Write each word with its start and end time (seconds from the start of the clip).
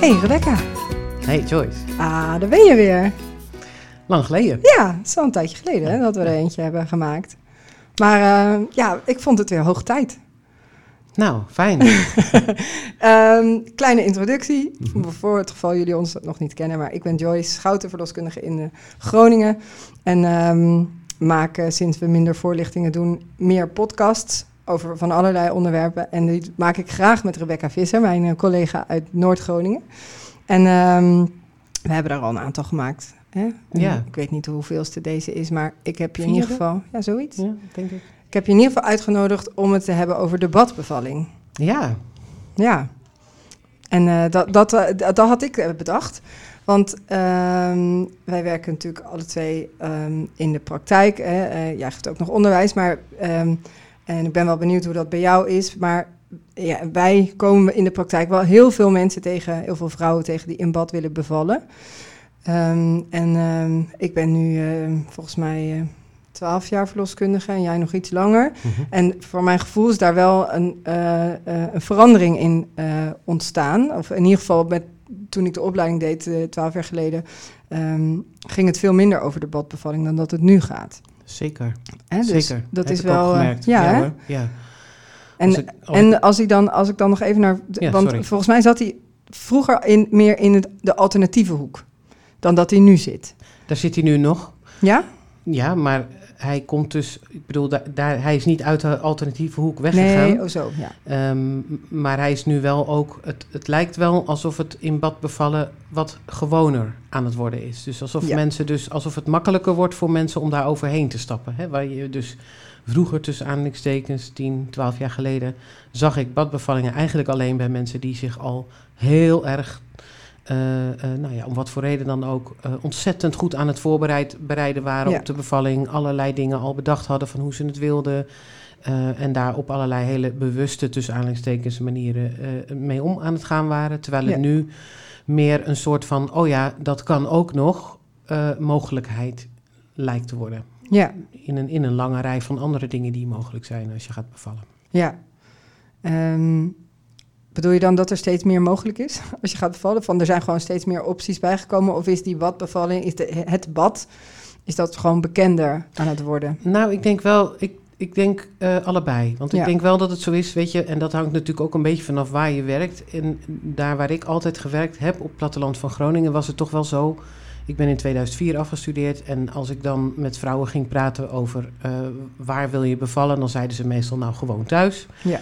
Hey 0.00 0.18
Rebecca. 0.18 0.56
Hey 1.26 1.40
Joyce. 1.40 1.78
Ah, 1.98 2.40
daar 2.40 2.48
ben 2.48 2.64
je 2.64 2.74
weer. 2.74 3.12
Lang 4.06 4.24
geleden. 4.24 4.58
Ja, 4.62 4.96
het 4.96 5.06
is 5.06 5.16
al 5.16 5.24
een 5.24 5.30
tijdje 5.30 5.56
geleden 5.56 5.90
hè, 5.90 5.98
dat 5.98 6.16
we 6.16 6.20
er 6.20 6.34
eentje 6.34 6.62
hebben 6.62 6.86
gemaakt. 6.86 7.36
Maar 7.96 8.20
uh, 8.20 8.66
ja, 8.70 9.00
ik 9.04 9.20
vond 9.20 9.38
het 9.38 9.50
weer 9.50 9.60
hoog 9.60 9.82
tijd. 9.82 10.18
Nou, 11.14 11.42
fijn. 11.50 11.86
um, 13.04 13.64
kleine 13.74 14.04
introductie. 14.04 14.70
-hmm. 14.92 15.12
Voor 15.12 15.38
het 15.38 15.50
geval 15.50 15.76
jullie 15.76 15.96
ons 15.96 16.16
nog 16.22 16.38
niet 16.38 16.54
kennen. 16.54 16.78
Maar 16.78 16.92
ik 16.92 17.02
ben 17.02 17.16
Joyce, 17.16 17.50
schoutenverloskundige 17.50 18.40
in 18.40 18.58
uh, 18.58 18.64
Groningen. 18.98 19.58
En 20.02 20.24
um, 20.24 20.90
maak 21.18 21.62
sinds 21.68 21.98
we 21.98 22.06
minder 22.06 22.34
voorlichtingen 22.34 22.92
doen 22.92 23.22
meer 23.36 23.68
podcasts 23.68 24.44
over 24.70 24.98
van 24.98 25.10
allerlei 25.10 25.50
onderwerpen. 25.50 26.12
En 26.12 26.26
die 26.26 26.52
maak 26.56 26.76
ik 26.76 26.90
graag 26.90 27.24
met 27.24 27.36
Rebecca 27.36 27.70
Visser, 27.70 28.00
mijn 28.00 28.24
uh, 28.24 28.32
collega 28.32 28.84
uit 28.88 29.04
Noord-Groningen. 29.10 29.82
En 30.46 30.66
um, 30.66 31.24
we 31.82 31.92
hebben 31.92 32.12
daar 32.12 32.20
al 32.20 32.30
een 32.30 32.38
aantal 32.38 32.64
gemaakt. 32.64 33.14
Hè? 33.30 33.48
Ja. 33.70 34.02
Ik 34.06 34.14
weet 34.14 34.30
niet 34.30 34.46
hoeveelste 34.46 35.00
deze 35.00 35.32
is, 35.32 35.50
maar 35.50 35.72
ik 35.82 35.98
heb 35.98 36.16
je 36.16 36.22
in 36.22 36.28
ieder 36.28 36.48
geval... 36.48 36.82
Ja, 36.92 37.02
zoiets. 37.02 37.36
Ja, 37.36 37.54
denk 37.74 37.90
ik. 37.90 38.02
Ik 38.26 38.34
heb 38.34 38.46
je 38.46 38.52
in 38.52 38.58
ieder 38.58 38.72
geval 38.72 38.88
uitgenodigd 38.88 39.54
om 39.54 39.72
het 39.72 39.84
te 39.84 39.92
hebben 39.92 40.18
over 40.18 40.38
de 40.38 40.48
badbevalling. 40.48 41.28
Ja. 41.52 41.96
Ja. 42.54 42.88
En 43.88 44.06
uh, 44.06 44.24
dat, 44.30 44.52
dat, 44.52 44.72
uh, 44.72 44.84
dat 44.96 45.18
had 45.18 45.42
ik 45.42 45.74
bedacht. 45.76 46.20
Want 46.64 46.94
um, 46.94 48.08
wij 48.24 48.42
werken 48.42 48.72
natuurlijk 48.72 49.04
alle 49.04 49.24
twee 49.24 49.70
um, 49.82 50.28
in 50.36 50.52
de 50.52 50.60
praktijk. 50.60 51.18
Hè. 51.18 51.50
Uh, 51.50 51.78
jij 51.78 51.90
geeft 51.90 52.08
ook 52.08 52.18
nog 52.18 52.28
onderwijs, 52.28 52.74
maar... 52.74 52.98
Um, 53.22 53.60
en 54.10 54.24
ik 54.26 54.32
ben 54.32 54.46
wel 54.46 54.56
benieuwd 54.56 54.84
hoe 54.84 54.94
dat 54.94 55.08
bij 55.08 55.20
jou 55.20 55.48
is. 55.48 55.76
Maar 55.76 56.08
ja, 56.54 56.90
wij 56.92 57.32
komen 57.36 57.74
in 57.74 57.84
de 57.84 57.90
praktijk 57.90 58.28
wel 58.28 58.40
heel 58.40 58.70
veel 58.70 58.90
mensen 58.90 59.22
tegen, 59.22 59.60
heel 59.60 59.76
veel 59.76 59.88
vrouwen 59.88 60.24
tegen 60.24 60.48
die 60.48 60.56
in 60.56 60.72
bad 60.72 60.90
willen 60.90 61.12
bevallen. 61.12 61.62
Um, 62.48 63.06
en 63.10 63.36
um, 63.36 63.88
ik 63.96 64.14
ben 64.14 64.32
nu 64.32 64.60
uh, 64.60 64.98
volgens 65.08 65.36
mij 65.36 65.86
twaalf 66.30 66.66
jaar 66.68 66.88
verloskundige 66.88 67.52
en 67.52 67.62
jij 67.62 67.78
nog 67.78 67.92
iets 67.92 68.10
langer. 68.10 68.52
Mhm. 68.62 68.82
En 68.90 69.14
voor 69.18 69.42
mijn 69.42 69.58
gevoel 69.58 69.88
is 69.88 69.98
daar 69.98 70.14
wel 70.14 70.52
een, 70.52 70.80
uh, 70.88 71.28
uh, 71.28 71.32
een 71.72 71.80
verandering 71.80 72.38
in 72.38 72.70
ontstaan. 73.24 73.92
Of 73.92 74.10
in 74.10 74.24
ieder 74.24 74.38
geval 74.38 74.64
met, 74.64 74.82
toen 75.28 75.46
ik 75.46 75.54
de 75.54 75.60
opleiding 75.60 76.00
deed, 76.00 76.50
twaalf 76.50 76.74
jaar 76.74 76.84
geleden, 76.84 77.24
um, 77.68 78.26
ging 78.48 78.66
het 78.66 78.78
veel 78.78 78.92
minder 78.92 79.20
over 79.20 79.40
de 79.40 79.46
badbevalling 79.46 80.04
dan 80.04 80.16
dat 80.16 80.30
het 80.30 80.40
nu 80.40 80.60
gaat. 80.60 81.00
Zeker. 81.30 81.72
Dus 82.08 82.26
Zeker. 82.28 82.64
Dat 82.70 82.84
Heb 82.88 82.92
is 82.96 83.00
wel. 83.02 83.26
ook 83.28 83.32
gemerkt. 83.36 83.64
ja, 83.64 83.82
ja, 83.98 84.14
ja. 84.26 84.48
En, 85.36 85.48
Als 85.48 85.58
ik- 85.58 85.70
als 85.84 85.98
en 85.98 86.20
als 86.20 86.38
ik, 86.38 86.48
dan, 86.48 86.72
als 86.72 86.88
ik 86.88 86.98
dan 86.98 87.10
nog 87.10 87.20
even 87.20 87.40
naar. 87.40 87.58
Ja, 87.70 87.90
want 87.90 88.08
sorry. 88.08 88.24
volgens 88.24 88.48
mij 88.48 88.60
zat 88.60 88.78
hij 88.78 88.96
vroeger 89.28 89.84
in, 89.84 90.06
meer 90.10 90.38
in 90.38 90.54
het, 90.54 90.68
de 90.80 90.96
alternatieve 90.96 91.52
hoek 91.52 91.84
dan 92.38 92.54
dat 92.54 92.70
hij 92.70 92.78
nu 92.78 92.96
zit. 92.96 93.34
Daar 93.66 93.76
zit 93.76 93.94
hij 93.94 94.04
nu 94.04 94.16
nog. 94.16 94.52
Ja? 94.80 95.04
Ja, 95.42 95.74
maar 95.74 96.06
hij 96.40 96.60
komt 96.60 96.92
dus, 96.92 97.18
ik 97.28 97.46
bedoel, 97.46 97.68
daar, 97.68 97.82
daar, 97.94 98.22
hij 98.22 98.36
is 98.36 98.44
niet 98.44 98.62
uit 98.62 98.80
de 98.80 98.98
alternatieve 98.98 99.60
hoek 99.60 99.78
weggegaan. 99.78 100.28
Nee, 100.28 100.40
oh 100.40 100.48
zo. 100.48 100.70
Ja. 100.76 100.92
Ehm, 101.02 101.58
maar 101.88 102.18
hij 102.18 102.32
is 102.32 102.44
nu 102.44 102.60
wel 102.60 102.88
ook, 102.88 103.20
het, 103.24 103.46
het 103.50 103.68
lijkt 103.68 103.96
wel 103.96 104.26
alsof 104.26 104.56
het 104.56 104.76
in 104.78 104.98
bad 104.98 105.20
bevallen 105.20 105.70
wat 105.88 106.18
gewoner 106.26 106.94
aan 107.08 107.24
het 107.24 107.34
worden 107.34 107.66
is. 107.66 107.82
Dus 107.82 108.02
alsof 108.02 108.28
Ja. 108.28 108.34
mensen 108.34 108.66
dus, 108.66 108.90
alsof 108.90 109.14
het 109.14 109.26
makkelijker 109.26 109.74
wordt 109.74 109.94
voor 109.94 110.10
mensen 110.10 110.40
om 110.40 110.50
daar 110.50 110.66
overheen 110.66 111.08
te 111.08 111.18
stappen. 111.18 111.54
Hè? 111.56 111.68
Waar 111.68 111.84
je 111.84 112.10
dus 112.10 112.36
vroeger 112.86 113.20
tussen 113.20 113.46
aanhalingstekens, 113.46 114.28
10, 114.28 114.66
12 114.70 114.98
jaar 114.98 115.10
geleden, 115.10 115.54
zag 115.90 116.16
ik 116.16 116.34
badbevallingen 116.34 116.92
eigenlijk 116.92 117.28
alleen 117.28 117.56
bij 117.56 117.68
mensen 117.68 118.00
die 118.00 118.16
zich 118.16 118.38
al 118.38 118.68
heel 118.94 119.46
erg, 119.46 119.80
nou 121.20 121.34
ja, 121.34 121.46
om 121.46 121.54
wat 121.54 121.70
voor 121.70 121.82
reden 121.82 122.06
dan 122.06 122.24
ook, 122.24 122.54
eh, 122.60 122.72
ontzettend 122.80 123.34
goed 123.34 123.54
aan 123.54 123.66
het 123.68 123.78
voorbereid 123.80 124.36
bereiden 124.46 124.82
waren 124.82 125.12
Ja. 125.12 125.18
op 125.18 125.26
de 125.26 125.32
bevalling. 125.32 125.88
Allerlei 125.88 126.32
dingen 126.34 126.58
al 126.58 126.74
bedacht 126.74 127.06
hadden 127.06 127.28
van 127.28 127.40
hoe 127.40 127.54
ze 127.54 127.64
het 127.64 127.78
wilden. 127.78 128.26
eh, 128.80 129.20
en 129.20 129.32
daar 129.32 129.56
op 129.56 129.70
allerlei 129.70 130.04
hele 130.04 130.32
bewuste, 130.32 130.88
tussen 130.88 131.14
aanhalingstekens, 131.14 131.78
manieren 131.78 132.36
eh, 132.68 132.76
mee 132.76 133.02
om 133.02 133.20
aan 133.20 133.32
het 133.32 133.44
gaan 133.44 133.68
waren. 133.68 134.00
Terwijl 134.00 134.24
het 134.24 134.34
Ja. 134.34 134.40
nu 134.40 134.68
meer 135.24 135.68
een 135.68 135.76
soort 135.76 136.04
van, 136.04 136.32
oh 136.32 136.48
ja, 136.48 136.74
dat 136.78 137.02
kan 137.02 137.28
ook 137.28 137.52
nog, 137.52 137.98
eh, 138.24 138.50
mogelijkheid 138.58 139.48
lijkt 139.94 140.28
te 140.28 140.36
worden. 140.36 140.64
Ja. 140.90 141.12
In 141.30 141.56
een, 141.56 141.68
in 141.68 141.82
een 141.82 141.92
lange 141.94 142.20
rij 142.20 142.40
van 142.40 142.58
andere 142.58 142.86
dingen 142.86 143.12
die 143.12 143.26
mogelijk 143.26 143.64
zijn 143.64 143.92
als 143.92 144.06
je 144.06 144.12
gaat 144.12 144.30
bevallen. 144.30 144.62
ja. 144.90 145.18
Ehm, 146.00 146.66
bedoel 147.52 147.70
je 147.72 147.80
dan 147.80 147.94
dat 147.94 148.10
er 148.10 148.16
steeds 148.16 148.44
meer 148.44 148.62
mogelijk 148.62 148.98
is 148.98 149.20
als 149.42 149.50
je 149.50 149.56
gaat 149.56 149.70
bevallen? 149.72 150.02
Van 150.02 150.20
er 150.20 150.26
zijn 150.26 150.42
gewoon 150.42 150.60
steeds 150.60 150.84
meer 150.84 151.02
opties 151.02 151.38
bijgekomen? 151.38 151.94
Of 151.94 152.06
is 152.06 152.22
die 152.22 152.36
badbevalling, 152.36 153.04
is 153.04 153.14
de, 153.14 153.42
het 153.44 153.72
bad, 153.72 154.06
is 154.64 154.74
dat 154.74 154.96
gewoon 154.96 155.20
bekender 155.20 155.86
aan 155.94 156.06
het 156.08 156.22
worden? 156.22 156.58
Nou, 156.62 156.92
ik 156.92 157.02
denk 157.02 157.20
wel, 157.20 157.54
ik, 157.58 157.72
ik 157.96 158.14
denk 158.14 158.48
eh, 158.58 158.76
allebei. 158.86 159.34
Want 159.38 159.52
ik 159.52 159.58
Ja. 159.58 159.64
denk 159.64 159.80
wel 159.80 159.98
dat 159.98 160.10
het 160.10 160.20
zo 160.20 160.30
is, 160.30 160.52
weet 160.52 160.72
je, 160.72 160.84
en 160.84 160.98
dat 160.98 161.12
hangt 161.12 161.32
natuurlijk 161.32 161.60
ook 161.60 161.74
een 161.74 161.82
beetje 161.82 162.02
vanaf 162.02 162.30
waar 162.30 162.50
je 162.50 162.62
werkt. 162.62 163.04
En 163.12 163.40
daar 163.46 163.96
waar 163.96 164.10
ik 164.10 164.24
altijd 164.24 164.58
gewerkt 164.58 164.98
heb, 164.98 165.14
op 165.20 165.26
het 165.28 165.36
platteland 165.36 165.78
van 165.78 165.90
Groningen, 165.90 166.32
was 166.32 166.46
het 166.46 166.56
toch 166.56 166.70
wel 166.70 166.84
zo. 166.84 167.18
Ik 167.66 167.76
ben 167.76 167.88
in 167.88 167.96
2004 167.96 168.58
afgestudeerd 168.58 169.22
en 169.22 169.52
als 169.52 169.70
ik 169.70 169.82
dan 169.82 170.12
met 170.16 170.38
vrouwen 170.38 170.68
ging 170.68 170.88
praten 170.88 171.30
over 171.30 171.70
eh, 171.82 171.90
waar 172.36 172.70
wil 172.70 172.82
je 172.82 172.96
bevallen, 172.96 173.38
dan 173.38 173.48
zeiden 173.48 173.76
ze 173.76 173.86
meestal 173.86 174.16
nou 174.16 174.34
gewoon 174.34 174.64
thuis. 174.64 175.06
Ja. 175.22 175.40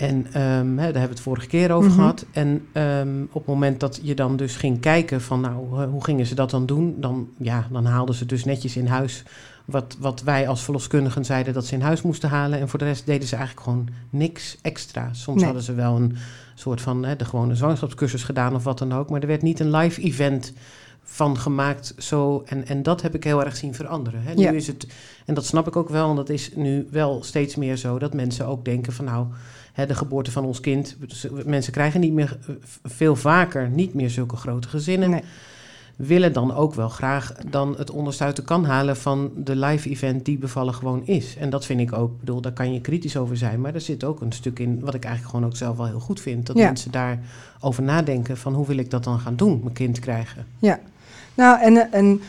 En 0.00 0.26
ehm, 0.32 0.68
hè, 0.68 0.74
daar 0.74 0.84
hebben 0.84 1.02
we 1.02 1.08
het 1.08 1.20
vorige 1.20 1.46
keer 1.46 1.72
over 1.72 1.90
Mhm. 1.90 1.98
gehad. 1.98 2.24
En 2.32 2.66
ehm, 2.72 3.22
op 3.22 3.34
het 3.34 3.46
moment 3.46 3.80
dat 3.80 4.00
je 4.02 4.14
dan 4.14 4.36
dus 4.36 4.56
ging 4.56 4.80
kijken 4.80 5.20
van 5.20 5.40
nou, 5.40 5.82
eh, 5.82 5.88
hoe 5.90 6.04
gingen 6.04 6.26
ze 6.26 6.34
dat 6.34 6.50
dan 6.50 6.66
doen? 6.66 6.94
Dan, 6.98 7.28
ja, 7.38 7.66
dan 7.72 7.84
haalden 7.84 8.14
ze 8.14 8.26
dus 8.26 8.44
netjes 8.44 8.76
in 8.76 8.86
huis 8.86 9.22
wat, 9.64 9.96
wat 9.98 10.22
wij 10.22 10.48
als 10.48 10.62
verloskundigen 10.62 11.24
zeiden 11.24 11.54
dat 11.54 11.66
ze 11.66 11.74
in 11.74 11.80
huis 11.80 12.02
moesten 12.02 12.28
halen. 12.28 12.60
En 12.60 12.68
voor 12.68 12.78
de 12.78 12.84
rest 12.84 13.06
deden 13.06 13.28
ze 13.28 13.36
eigenlijk 13.36 13.66
gewoon 13.66 13.88
niks 14.10 14.58
extra. 14.62 15.08
Soms 15.12 15.36
Nee. 15.36 15.44
hadden 15.44 15.62
ze 15.62 15.74
wel 15.74 15.96
een 15.96 16.16
soort 16.54 16.80
van 16.80 17.04
hè, 17.04 17.16
de 17.16 17.24
gewone 17.24 17.54
zwangerschapscursus 17.54 18.22
gedaan 18.24 18.54
of 18.54 18.64
wat 18.64 18.78
dan 18.78 18.92
ook. 18.94 19.10
Maar 19.10 19.20
er 19.20 19.26
werd 19.26 19.42
niet 19.42 19.60
een 19.60 19.70
live 19.76 20.00
event 20.02 20.52
van 21.02 21.38
gemaakt. 21.38 21.94
Zo, 21.98 22.42
en, 22.46 22.66
en 22.66 22.82
dat 22.82 23.02
heb 23.02 23.14
ik 23.14 23.24
heel 23.24 23.44
erg 23.44 23.56
zien 23.56 23.74
veranderen. 23.74 24.22
Hè. 24.22 24.34
Nu 24.34 24.42
Ja. 24.42 24.50
is 24.50 24.66
het, 24.66 24.86
en 25.26 25.34
dat 25.34 25.44
snap 25.46 25.66
ik 25.66 25.76
ook 25.76 25.88
wel, 25.88 26.10
en 26.10 26.16
dat 26.16 26.28
is 26.28 26.50
nu 26.54 26.86
wel 26.90 27.22
steeds 27.22 27.56
meer 27.56 27.76
zo 27.76 27.98
dat 27.98 28.14
mensen 28.14 28.46
ook 28.46 28.64
denken 28.64 28.92
van 28.92 29.04
nou, 29.04 29.26
hè, 29.80 29.86
de 29.86 29.94
geboorte 29.94 30.30
van 30.30 30.44
ons 30.44 30.60
kind. 30.60 30.96
dus, 31.08 31.24
eh, 31.30 31.32
Mensen 31.44 31.72
krijgen 31.72 32.00
niet 32.00 32.12
meer 32.12 32.38
eh, 32.48 32.54
veel 32.84 33.16
vaker 33.16 33.68
niet 33.68 33.94
meer 33.94 34.10
zulke 34.10 34.36
grote 34.36 34.68
gezinnen 34.68 35.10
Nee. 35.10 35.22
willen 35.96 36.32
dan 36.32 36.54
ook 36.54 36.74
wel 36.74 36.88
graag 36.88 37.32
dan 37.50 37.74
het 37.78 37.90
onderste 37.90 38.24
uit 38.24 38.36
de 38.36 38.42
kan 38.42 38.64
halen 38.64 38.96
van 38.96 39.30
de 39.36 39.56
live 39.56 39.88
event 39.90 40.24
die 40.24 40.38
bevallen 40.38 40.74
gewoon 40.74 41.06
is. 41.06 41.36
En 41.36 41.50
dat 41.50 41.66
vind 41.66 41.80
ik 41.80 41.92
ook, 41.92 42.12
ik 42.12 42.18
bedoel, 42.20 42.40
daar 42.40 42.52
kan 42.52 42.72
je 42.72 42.80
kritisch 42.80 43.16
over 43.16 43.36
zijn, 43.36 43.60
maar 43.60 43.74
er 43.74 43.80
zit 43.80 44.04
ook 44.04 44.20
een 44.20 44.32
stuk 44.32 44.58
in 44.58 44.80
wat 44.80 44.94
ik 44.94 45.04
eigenlijk 45.04 45.34
gewoon 45.34 45.50
ook 45.50 45.56
zelf 45.56 45.76
wel 45.76 45.86
heel 45.86 46.00
goed 46.00 46.20
vind. 46.20 46.46
Dat 46.46 46.56
Ja. 46.56 46.64
mensen 46.64 46.90
daarover 46.90 47.82
nadenken 47.82 48.36
van 48.36 48.54
hoe 48.54 48.66
wil 48.66 48.76
ik 48.76 48.90
dat 48.90 49.04
dan 49.04 49.18
gaan 49.20 49.36
doen, 49.36 49.60
mijn 49.62 49.74
kind 49.74 49.98
krijgen. 49.98 50.46
Ja, 50.58 50.80
nou 51.34 51.60
en, 51.60 51.92
en 51.92 52.20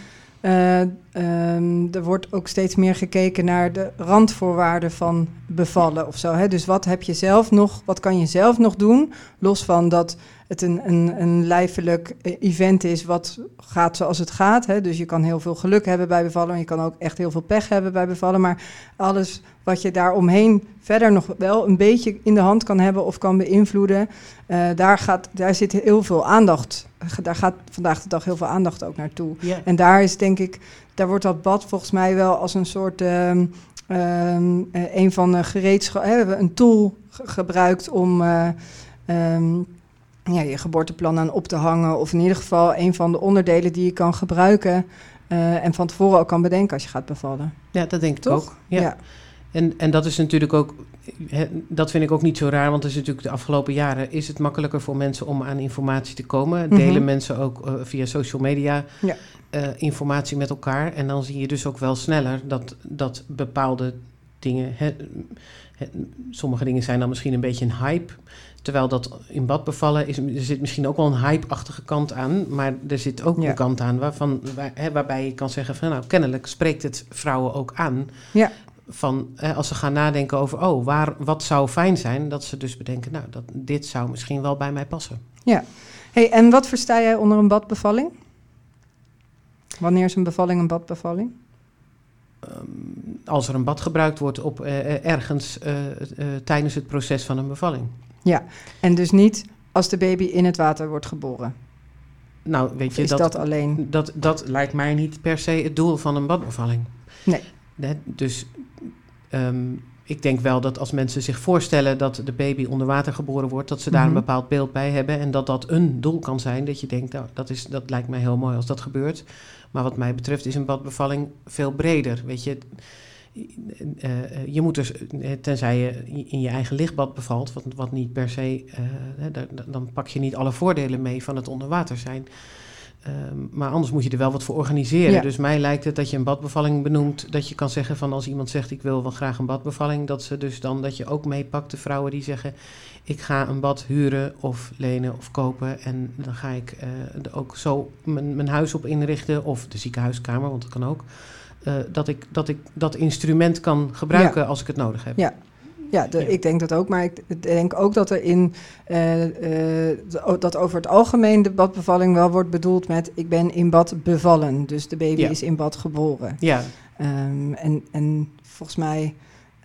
eh, 0.41 0.81
ehm, 0.81 1.87
er 1.91 2.03
wordt 2.03 2.33
ook 2.33 2.47
steeds 2.47 2.75
meer 2.75 2.95
gekeken 2.95 3.45
naar 3.45 3.71
de 3.73 3.91
randvoorwaarden 3.97 4.91
van 4.91 5.27
bevallen 5.47 6.07
of 6.07 6.17
zo. 6.17 6.33
Hè? 6.33 6.47
Dus 6.47 6.65
wat 6.65 6.85
heb 6.85 7.01
je 7.01 7.13
zelf 7.13 7.51
nog, 7.51 7.81
wat 7.85 7.99
kan 7.99 8.19
je 8.19 8.25
zelf 8.25 8.57
nog 8.57 8.75
doen, 8.75 9.13
los 9.39 9.65
van 9.65 9.89
dat 9.89 10.17
het 10.51 10.61
een, 10.61 10.81
een, 10.85 11.13
een 11.21 11.47
lijfelijk 11.47 12.15
eh, 12.21 12.35
event 12.39 12.83
is 12.83 13.03
wat 13.05 13.39
gaat 13.57 13.97
zoals 13.97 14.17
het 14.17 14.31
gaat. 14.31 14.65
Hè? 14.65 14.81
Dus 14.81 14.97
je 14.97 15.05
kan 15.05 15.23
heel 15.23 15.39
veel 15.39 15.55
geluk 15.55 15.85
hebben 15.85 16.07
bij 16.07 16.23
bevallen, 16.23 16.53
en 16.53 16.59
je 16.59 16.65
kan 16.65 16.81
ook 16.81 16.93
echt 16.99 17.17
heel 17.17 17.31
veel 17.31 17.41
pech 17.41 17.69
hebben 17.69 17.93
bij 17.93 18.07
bevallen. 18.07 18.41
Maar 18.41 18.61
alles 18.95 19.41
wat 19.63 19.81
je 19.81 19.91
daar 19.91 20.13
omheen 20.13 20.63
verder 20.81 21.11
nog 21.11 21.25
wel 21.37 21.67
een 21.67 21.77
beetje 21.77 22.17
in 22.23 22.33
de 22.33 22.39
hand 22.39 22.63
kan 22.63 22.79
hebben 22.79 23.05
of 23.05 23.17
kan 23.17 23.37
beïnvloeden, 23.37 24.09
eh, 24.45 24.67
daar, 24.75 24.97
gaat, 24.97 25.29
daar 25.31 25.55
zit 25.55 25.71
heel 25.71 26.03
veel 26.03 26.25
aandacht. 26.27 26.87
Daar 27.21 27.35
gaat 27.35 27.53
vandaag 27.71 28.01
de 28.01 28.09
dag 28.09 28.23
heel 28.25 28.37
veel 28.37 28.47
aandacht 28.47 28.83
ook 28.83 28.97
naartoe. 28.97 29.35
Ja, 29.39 29.57
En 29.63 29.75
daar 29.75 30.03
is 30.03 30.17
denk 30.17 30.39
ik, 30.39 30.59
daar 30.93 31.07
wordt 31.07 31.23
dat 31.23 31.41
bad 31.41 31.65
volgens 31.65 31.91
mij 31.91 32.15
wel 32.15 32.35
als 32.35 32.53
een 32.53 32.65
soort 32.65 33.01
ehm, 33.01 33.45
ehm, 33.87 34.59
eh, 34.71 34.95
een 34.95 35.11
van 35.11 35.31
de 35.31 35.43
gereedschap, 35.43 36.03
hè, 36.03 36.35
een 36.37 36.53
tool 36.53 36.97
ge- 37.09 37.27
gebruikt 37.27 37.89
om 37.89 38.21
eh, 38.21 38.47
ehm, 39.05 39.53
ja, 40.23 40.41
je 40.41 40.57
geboorteplan 40.57 41.19
aan 41.19 41.31
op 41.31 41.47
te 41.47 41.55
hangen. 41.55 41.99
Of 41.99 42.13
in 42.13 42.19
ieder 42.19 42.35
geval 42.35 42.75
een 42.75 42.93
van 42.93 43.11
de 43.11 43.19
onderdelen 43.19 43.73
die 43.73 43.85
je 43.85 43.91
kan 43.91 44.13
gebruiken. 44.13 44.85
eh, 45.27 45.65
en 45.65 45.73
van 45.73 45.87
tevoren 45.87 46.19
ook 46.19 46.27
kan 46.27 46.41
bedenken 46.41 46.73
als 46.73 46.83
je 46.83 46.89
gaat 46.89 47.05
bevallen. 47.05 47.53
ja 47.71 47.85
dat 47.85 48.01
denk 48.01 48.17
ik 48.17 48.23
Toch? 48.23 48.33
ook. 48.43 48.55
Ja. 48.67 48.97
En, 49.51 49.73
en 49.77 49.91
dat 49.91 50.05
is 50.05 50.17
natuurlijk 50.17 50.53
ook, 50.53 50.75
dat 51.67 51.91
vind 51.91 52.03
ik 52.03 52.11
ook 52.11 52.21
niet 52.21 52.37
zo 52.37 52.47
raar, 52.49 52.71
want 52.71 52.85
is 52.85 52.95
natuurlijk 52.95 53.25
de 53.25 53.29
afgelopen 53.31 53.73
jaren 53.73 54.11
is 54.11 54.27
het 54.27 54.39
makkelijker 54.39 54.81
voor 54.81 54.95
mensen 54.97 55.27
om 55.27 55.43
aan 55.43 55.59
informatie 55.59 56.15
te 56.15 56.25
komen. 56.25 56.67
Mhm. 56.67 56.75
Delen 56.75 57.03
mensen 57.03 57.37
ook 57.37 57.65
eh, 57.67 57.73
via 57.83 58.05
social 58.05 58.41
media 58.41 58.85
Ja. 59.01 59.15
eh, 59.49 59.67
informatie 59.77 60.37
met 60.37 60.49
elkaar. 60.49 60.93
En 60.93 61.07
dan 61.07 61.23
zie 61.23 61.39
je 61.39 61.47
dus 61.47 61.65
ook 61.65 61.77
wel 61.77 61.95
sneller 61.95 62.41
dat, 62.47 62.75
dat 62.83 63.23
bepaalde 63.27 63.93
dingen. 64.39 64.75
Sommige 66.29 66.63
dingen 66.63 66.83
zijn 66.83 66.99
dan 66.99 67.09
misschien 67.09 67.33
een 67.33 67.39
beetje 67.39 67.65
een 67.65 67.75
hype. 67.75 68.13
Terwijl 68.61 68.87
dat 68.87 69.17
in 69.27 69.45
bad 69.45 69.63
bevallen 69.63 70.07
is, 70.07 70.17
er 70.17 70.23
zit 70.43 70.59
misschien 70.59 70.87
ook 70.87 70.97
wel 70.97 71.05
een 71.05 71.19
hype-achtige 71.19 71.83
kant 71.83 72.13
aan. 72.13 72.45
Maar 72.55 72.73
er 72.87 72.99
zit 72.99 73.23
ook 73.23 73.41
Ja. 73.41 73.49
een 73.49 73.55
kant 73.55 73.81
aan 73.81 73.97
waarvan, 73.97 74.41
waar, 74.55 74.71
hè, 74.73 74.91
waarbij 74.91 75.25
je 75.25 75.33
kan 75.33 75.49
zeggen 75.49 75.75
van 75.75 75.89
nou, 75.89 76.03
kennelijk 76.07 76.45
spreekt 76.47 76.83
het 76.83 77.05
vrouwen 77.09 77.53
ook 77.53 77.71
aan. 77.75 78.09
Ja. 78.33 78.51
Van 78.89 79.27
hè, 79.35 79.53
als 79.53 79.67
ze 79.67 79.75
gaan 79.75 79.93
nadenken 79.93 80.37
over, 80.37 80.61
oh, 80.67 80.85
waar, 80.85 81.13
wat 81.17 81.43
zou 81.43 81.67
fijn 81.67 81.97
zijn, 81.97 82.29
dat 82.29 82.43
ze 82.43 82.57
dus 82.57 82.77
bedenken, 82.77 83.11
nou, 83.11 83.25
dat, 83.29 83.43
dit 83.53 83.85
zou 83.85 84.09
misschien 84.09 84.41
wel 84.41 84.57
bij 84.57 84.71
mij 84.71 84.85
passen. 84.85 85.21
Hey, 86.11 86.31
en 86.31 86.49
wat 86.49 86.67
versta 86.67 87.01
jij 87.01 87.15
onder 87.15 87.37
een 87.37 87.47
badbevalling? 87.47 88.09
Wanneer 89.79 90.05
is 90.05 90.15
een 90.15 90.23
bevalling 90.23 90.59
een 90.59 90.67
badbevalling? 90.67 91.31
Ehm, 92.39 92.61
als 93.25 93.47
er 93.47 93.55
een 93.55 93.63
bad 93.63 93.81
gebruikt 93.81 94.19
wordt 94.19 94.39
op, 94.39 94.59
eh, 94.61 94.79
eh, 94.79 95.05
ergens 95.05 95.59
eh, 95.59 95.73
tijdens 96.43 96.75
het 96.75 96.87
proces 96.87 97.23
van 97.23 97.37
een 97.37 97.47
bevalling. 97.47 97.83
En 98.79 98.95
dus 98.95 99.11
niet 99.11 99.45
als 99.71 99.89
de 99.89 99.97
baby 99.97 100.23
in 100.23 100.45
het 100.45 100.57
water 100.57 100.89
wordt 100.89 101.05
geboren. 101.05 101.55
Nou, 102.43 102.71
weet 102.77 102.95
je, 102.95 103.01
is 103.01 103.09
dat, 103.09 103.17
dat, 103.17 103.35
alleen? 103.35 103.87
Dat, 103.89 104.11
dat 104.15 104.43
lijkt 104.47 104.73
mij 104.73 104.93
niet 104.93 105.21
per 105.21 105.37
se 105.37 105.51
het 105.51 105.75
doel 105.75 105.97
van 105.97 106.15
een 106.15 106.27
badbevalling. 106.27 106.83
Nee. 107.23 107.41
Dus 108.05 108.45
ehm, 109.29 109.73
ik 110.03 110.21
denk 110.21 110.39
wel 110.39 110.61
dat 110.61 110.79
als 110.79 110.91
mensen 110.91 111.21
zich 111.21 111.39
voorstellen 111.39 111.97
dat 111.97 112.21
de 112.25 112.31
baby 112.31 112.65
onder 112.65 112.87
water 112.87 113.13
geboren 113.13 113.49
wordt, 113.49 113.69
dat 113.69 113.81
ze 113.81 113.91
daar 113.91 113.99
Mhm. 114.07 114.09
een 114.09 114.19
bepaald 114.19 114.47
beeld 114.47 114.71
bij 114.71 114.91
hebben. 114.91 115.19
En 115.19 115.31
dat 115.31 115.45
dat 115.45 115.69
een 115.69 116.01
doel 116.01 116.19
kan 116.19 116.39
zijn. 116.39 116.65
Dat 116.65 116.79
je 116.79 116.87
denkt, 116.87 117.13
nou, 117.13 117.25
dat, 117.33 117.49
is, 117.49 117.65
dat 117.65 117.89
lijkt 117.89 118.07
mij 118.07 118.19
heel 118.19 118.37
mooi 118.37 118.55
als 118.55 118.65
dat 118.65 118.81
gebeurt. 118.81 119.23
Maar 119.71 119.83
wat 119.83 119.97
mij 119.97 120.15
betreft 120.15 120.45
is 120.45 120.55
een 120.55 120.65
badbevalling 120.65 121.27
veel 121.45 121.71
breder. 121.71 122.21
Weet 122.25 122.43
je, 122.43 122.57
je 124.45 124.61
moet 124.61 124.75
dus, 124.75 124.91
eh, 124.91 125.31
tenzij 125.41 125.77
je 125.77 126.03
in 126.25 126.41
je 126.41 126.49
eigen 126.49 126.75
lichtbad 126.75 127.13
bevalt, 127.13 127.53
wat, 127.53 127.63
wat 127.75 127.91
niet 127.91 128.13
per 128.13 128.29
se, 128.29 128.63
eh, 128.67 129.43
dan 129.65 129.89
pak 129.93 130.07
je 130.07 130.19
niet 130.19 130.35
alle 130.35 130.51
voordelen 130.51 131.01
mee 131.01 131.23
van 131.23 131.35
het 131.35 131.47
onder 131.47 131.67
water 131.67 131.97
zijn. 131.97 132.27
Ehm, 133.01 133.47
maar 133.51 133.69
anders 133.69 133.91
moet 133.91 134.03
je 134.03 134.09
er 134.09 134.17
wel 134.17 134.31
wat 134.31 134.43
voor 134.43 134.55
organiseren. 134.55 135.11
Ja. 135.11 135.21
Dus 135.21 135.37
mij 135.37 135.59
lijkt 135.59 135.83
het 135.83 135.95
dat 135.95 136.09
je 136.09 136.17
een 136.17 136.23
badbevalling 136.23 136.83
benoemt. 136.83 137.31
Dat 137.31 137.49
je 137.49 137.55
kan 137.55 137.69
zeggen 137.69 137.97
van 137.97 138.13
als 138.13 138.27
iemand 138.27 138.49
zegt 138.49 138.71
ik 138.71 138.81
wil 138.81 139.01
wel 139.01 139.11
graag 139.11 139.37
een 139.37 139.45
badbevalling. 139.45 140.07
Dat 140.07 140.23
ze 140.23 140.37
dus 140.37 140.59
dan 140.59 140.81
dat 140.81 140.97
je 140.97 141.05
ook 141.05 141.25
meepakt 141.25 141.71
de 141.71 141.77
vrouwen 141.77 142.11
die 142.11 142.23
zeggen 142.23 142.53
ik 143.03 143.21
ga 143.21 143.47
een 143.47 143.59
bad 143.59 143.83
huren 143.83 144.33
of 144.39 144.71
lenen 144.77 145.17
of 145.17 145.31
kopen. 145.31 145.81
En 145.81 146.13
dan 146.15 146.33
ga 146.33 146.49
ik 146.49 146.71
eh, 146.71 146.89
ook 147.31 147.57
zo 147.57 147.91
mijn, 148.03 148.35
mijn 148.35 148.47
huis 148.47 148.73
op 148.73 148.85
inrichten. 148.85 149.43
Of 149.43 149.67
de 149.67 149.77
ziekenhuiskamer, 149.77 150.49
want 150.49 150.61
dat 150.61 150.71
kan 150.71 150.85
ook. 150.85 151.03
Eh, 151.63 151.73
dat, 151.91 152.07
ik, 152.07 152.25
dat 152.31 152.47
ik 152.47 152.57
dat 152.73 152.95
instrument 152.95 153.59
kan 153.59 153.89
gebruiken 153.93 154.47
als 154.47 154.61
ik 154.61 154.67
het 154.67 154.75
nodig 154.75 155.03
heb. 155.03 155.17
Ja. 155.17 155.33
Ja, 155.91 156.07
de- 156.07 156.19
Ja. 156.19 156.25
ik 156.27 156.41
denk 156.41 156.59
dat 156.59 156.73
ook. 156.73 156.89
Maar 156.89 157.03
ik 157.03 157.41
denk 157.43 157.79
ook 157.79 157.93
dat 157.93 158.09
er 158.09 158.23
in 158.23 158.53
eh, 158.85 159.89
eh, 159.91 159.97
dat 160.39 160.55
over 160.57 160.75
het 160.75 160.87
algemeen 160.87 161.41
de 161.41 161.51
badbevalling 161.51 162.13
wel 162.13 162.31
wordt 162.31 162.49
bedoeld 162.49 162.87
met 162.87 163.11
ik 163.13 163.29
ben 163.29 163.53
in 163.53 163.69
bad 163.69 163.93
bevallen. 164.03 164.65
Dus 164.65 164.87
de 164.87 164.97
baby 164.97 165.21
Ja. 165.21 165.29
is 165.29 165.41
in 165.43 165.55
bad 165.55 165.75
geboren. 165.75 166.37
Ja, 166.39 166.61
Ehm, 166.97 167.53
en, 167.53 167.83
en 167.91 168.29
volgens 168.41 168.77
mij, 168.77 169.15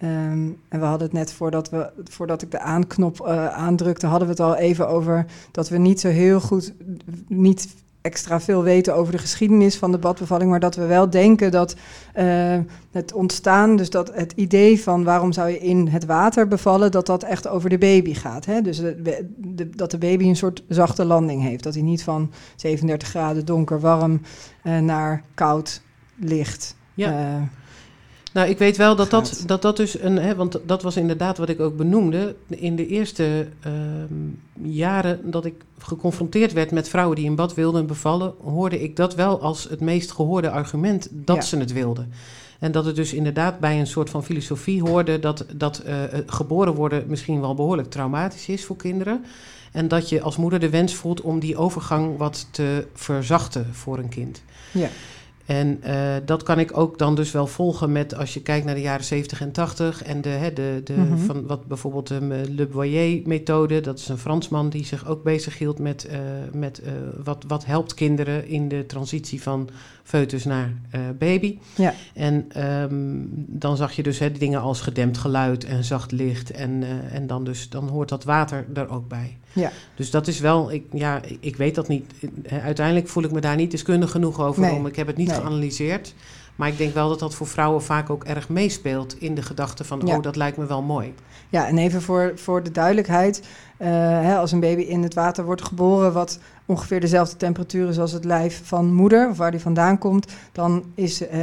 ehm, 0.01 0.49
en 0.69 0.81
we 0.81 0.85
hadden 0.85 1.07
het 1.07 1.17
net 1.17 1.33
voordat, 1.33 1.71
we, 1.71 1.91
voordat 2.05 2.43
ik 2.43 2.51
de 2.51 2.59
aanknop 2.61 3.27
aandrukte, 3.53 4.07
hadden 4.07 4.29
we 4.29 4.35
het 4.35 4.43
al 4.43 4.57
even 4.57 4.89
over 4.89 5.27
dat 5.51 5.69
we 5.69 5.79
niet 5.79 6.01
zo 6.01 6.09
heel 6.09 6.41
goed, 6.41 6.73
niet 7.29 7.69
extra 8.07 8.41
veel 8.41 8.63
weten 8.63 8.95
over 8.95 9.13
de 9.13 9.19
geschiedenis 9.19 9.77
van 9.77 9.93
de 9.93 9.99
badbevalling, 9.99 10.51
maar 10.51 10.61
dat 10.61 10.75
we 10.75 10.87
wel 10.87 11.11
denken 11.11 11.51
dat 11.51 11.75
eh, 12.13 12.59
het 12.93 13.13
ontstaan, 13.13 13.77
dus 13.77 13.91
dat 13.91 14.15
het 14.15 14.33
idee 14.37 14.83
van 14.83 15.05
waarom 15.05 15.33
zou 15.33 15.49
je 15.49 15.59
in 15.59 15.87
het 15.89 16.05
water 16.05 16.49
bevallen, 16.49 16.91
dat 16.91 17.07
dat 17.07 17.23
echt 17.23 17.49
over 17.49 17.71
de 17.71 17.79
baby 17.79 18.15
gaat. 18.15 18.45
Hè? 18.45 18.61
Dus 18.63 18.79
de, 18.79 19.27
de- 19.37 19.71
dat 19.71 19.91
de 19.91 19.99
baby 19.99 20.25
een 20.29 20.37
soort 20.37 20.63
zachte 20.69 21.05
landing 21.05 21.43
heeft, 21.43 21.63
dat 21.65 21.75
hij 21.75 21.83
niet 21.83 22.03
van 22.03 22.31
37 22.57 23.09
graden 23.09 23.45
donker 23.45 23.81
warm 23.81 24.21
eh, 24.63 24.79
naar 24.79 25.23
koud 25.35 25.83
licht. 26.19 26.77
Ja. 26.95 27.11
eh, 27.11 27.43
Nou, 28.37 28.49
ik 28.49 28.59
weet 28.59 28.77
wel 28.77 28.97
dat 28.97 29.11
dat, 29.11 29.43
dat, 29.47 29.63
dat 29.63 29.77
dus 29.77 30.01
een. 30.01 30.17
Hè, 30.17 30.35
want 30.35 30.59
dat 30.67 30.83
was 30.83 30.97
inderdaad 30.97 31.39
wat 31.39 31.49
ik 31.49 31.61
ook 31.61 31.77
benoemde. 31.77 32.35
In 32.49 32.77
de 32.77 32.87
eerste 32.87 33.49
ehm, 33.61 34.15
jaren 34.63 35.31
dat 35.31 35.45
ik 35.45 35.55
geconfronteerd 35.79 36.53
werd 36.53 36.71
met 36.71 36.89
vrouwen 36.89 37.17
die 37.17 37.25
in 37.25 37.35
bad 37.35 37.55
wilden 37.55 37.87
bevallen, 37.87 38.35
hoorde 38.43 38.83
ik 38.83 38.97
dat 38.97 39.15
wel 39.15 39.41
als 39.41 39.65
het 39.69 39.81
meest 39.81 40.13
gehoorde 40.13 40.51
argument 40.51 41.09
dat 41.11 41.37
Ja. 41.37 41.43
ze 41.43 41.57
het 41.59 41.73
wilden. 41.73 42.13
En 42.59 42.73
dat 42.73 42.85
het 42.85 42.97
dus 42.97 43.13
inderdaad 43.13 43.59
bij 43.59 43.79
een 43.79 43.87
soort 43.87 44.11
van 44.11 44.25
filosofie 44.25 44.83
hoorde 44.83 45.19
dat, 45.19 45.47
dat 45.55 45.79
eh, 45.79 46.05
eh, 46.05 46.23
geboren 46.27 46.75
worden 46.75 47.05
misschien 47.07 47.41
wel 47.41 47.55
behoorlijk 47.55 47.91
traumatisch 47.91 48.49
is 48.49 48.65
voor 48.65 48.77
kinderen. 48.77 49.25
En 49.73 49.89
dat 49.89 50.09
je 50.09 50.21
als 50.21 50.37
moeder 50.37 50.61
de 50.61 50.71
wens 50.71 50.95
voelt 50.95 51.21
om 51.21 51.39
die 51.39 51.57
overgang 51.57 52.17
wat 52.17 52.47
te 52.51 52.87
verzachten 52.95 53.75
voor 53.75 53.99
een 53.99 54.09
kind. 54.09 54.43
Ja. 54.73 54.89
En 55.47 55.83
eh, 55.83 56.15
dat 56.25 56.43
kan 56.43 56.59
ik 56.59 56.77
ook 56.77 56.99
dan 56.99 57.15
dus 57.15 57.31
wel 57.31 57.47
volgen 57.47 57.93
met 57.93 58.15
als 58.15 58.35
je 58.35 58.43
kijkt 58.43 58.67
naar 58.67 58.75
de 58.75 58.81
jaren 58.81 59.05
70 59.05 59.41
en 59.41 59.53
80 59.53 60.03
en 60.03 60.21
de, 60.21 60.29
hè, 60.29 60.53
de, 60.53 60.81
de 60.85 60.93
Mhm. 60.93 61.17
van 61.19 61.47
wat 61.47 61.67
bijvoorbeeld 61.67 62.07
de 62.09 62.43
Le 62.51 62.67
Boyer-methode, 62.67 63.81
dat 63.81 63.99
is 63.99 64.09
een 64.09 64.19
Fransman 64.19 64.69
die 64.69 64.85
zich 64.85 65.09
ook 65.09 65.23
bezighield 65.23 65.79
met, 65.79 66.05
eh, 66.05 66.19
met 66.53 66.79
eh, 66.81 66.93
wat, 67.25 67.45
wat 67.49 67.65
helpt 67.65 67.95
kinderen 67.95 68.49
in 68.49 68.69
de 68.69 68.87
transitie 68.87 69.43
van 69.43 69.69
foetus 70.07 70.45
naar 70.45 70.73
eh, 70.91 71.01
baby. 71.19 71.59
Ja. 71.75 71.95
En 72.15 72.45
ehm, 72.49 72.97
dan 73.47 73.77
zag 73.77 73.93
je 73.93 74.03
dus 74.03 74.19
hè, 74.19 74.33
dingen 74.33 74.61
als 74.61 74.81
gedempt 74.81 75.19
geluid 75.19 75.65
en 75.65 75.85
zacht 75.85 76.13
licht 76.13 76.51
en, 76.51 76.83
eh, 76.83 77.15
en 77.17 77.27
dan, 77.27 77.45
dus, 77.45 77.69
dan 77.69 77.89
hoort 77.89 78.09
dat 78.09 78.25
water 78.25 78.67
er 78.75 78.89
ook 78.89 79.09
bij. 79.09 79.37
Ja. 79.53 79.71
Dus 79.95 80.11
dat 80.11 80.27
is 80.27 80.41
wel, 80.41 80.73
ik, 80.73 80.85
ja, 80.93 81.21
ik- 81.41 81.57
weet 81.57 81.75
dat 81.75 81.89
niet. 81.89 82.13
Eh, 82.45 82.65
Uiteindelijk 82.65 83.09
voel 83.09 83.23
ik 83.25 83.33
me 83.33 83.41
daar 83.41 83.57
niet 83.57 83.71
deskundig 83.71 84.11
genoeg 84.11 84.41
over 84.41 84.61
Nee. 84.63 84.73
om. 84.75 84.87
Ik 84.87 84.97
heb 84.97 85.07
het 85.07 85.17
niet 85.17 85.29
Nee. 85.29 85.37
geanalyseerd. 85.37 86.15
Maar 86.57 86.69
ik 86.69 86.79
denk 86.79 86.95
wel 86.95 87.09
dat 87.09 87.19
dat 87.19 87.35
voor 87.35 87.47
vrouwen 87.47 87.83
vaak 87.83 88.11
ook 88.11 88.25
erg 88.25 88.49
meespeelt 88.49 89.21
in 89.21 89.35
de 89.35 89.43
gedachte 89.43 89.85
van, 89.85 90.03
Ja. 90.05 90.17
oh, 90.17 90.23
dat 90.23 90.37
lijkt 90.37 90.57
me 90.57 90.67
wel 90.67 90.83
mooi. 90.83 91.15
Ja, 91.49 91.67
en 91.69 91.79
even 91.79 92.03
voor, 92.03 92.33
voor 92.35 92.63
de 92.63 92.71
duidelijkheid. 92.71 93.43
hè, 93.79 94.37
als 94.37 94.53
een 94.53 94.61
baby 94.61 94.81
in 94.83 95.03
het 95.03 95.15
water 95.15 95.45
wordt 95.45 95.63
geboren, 95.65 96.13
wat 96.13 96.39
ongeveer 96.67 97.01
dezelfde 97.01 97.37
temperatuur 97.37 97.89
is 97.89 97.99
als 97.99 98.13
het 98.13 98.25
lijf 98.25 98.61
van 98.65 98.95
moeder, 98.95 99.29
of 99.29 99.37
waar 99.37 99.51
die 99.51 99.61
vandaan 99.61 99.99
komt, 99.99 100.33
dan 100.53 100.85
is 100.95 101.27
eh, 101.29 101.39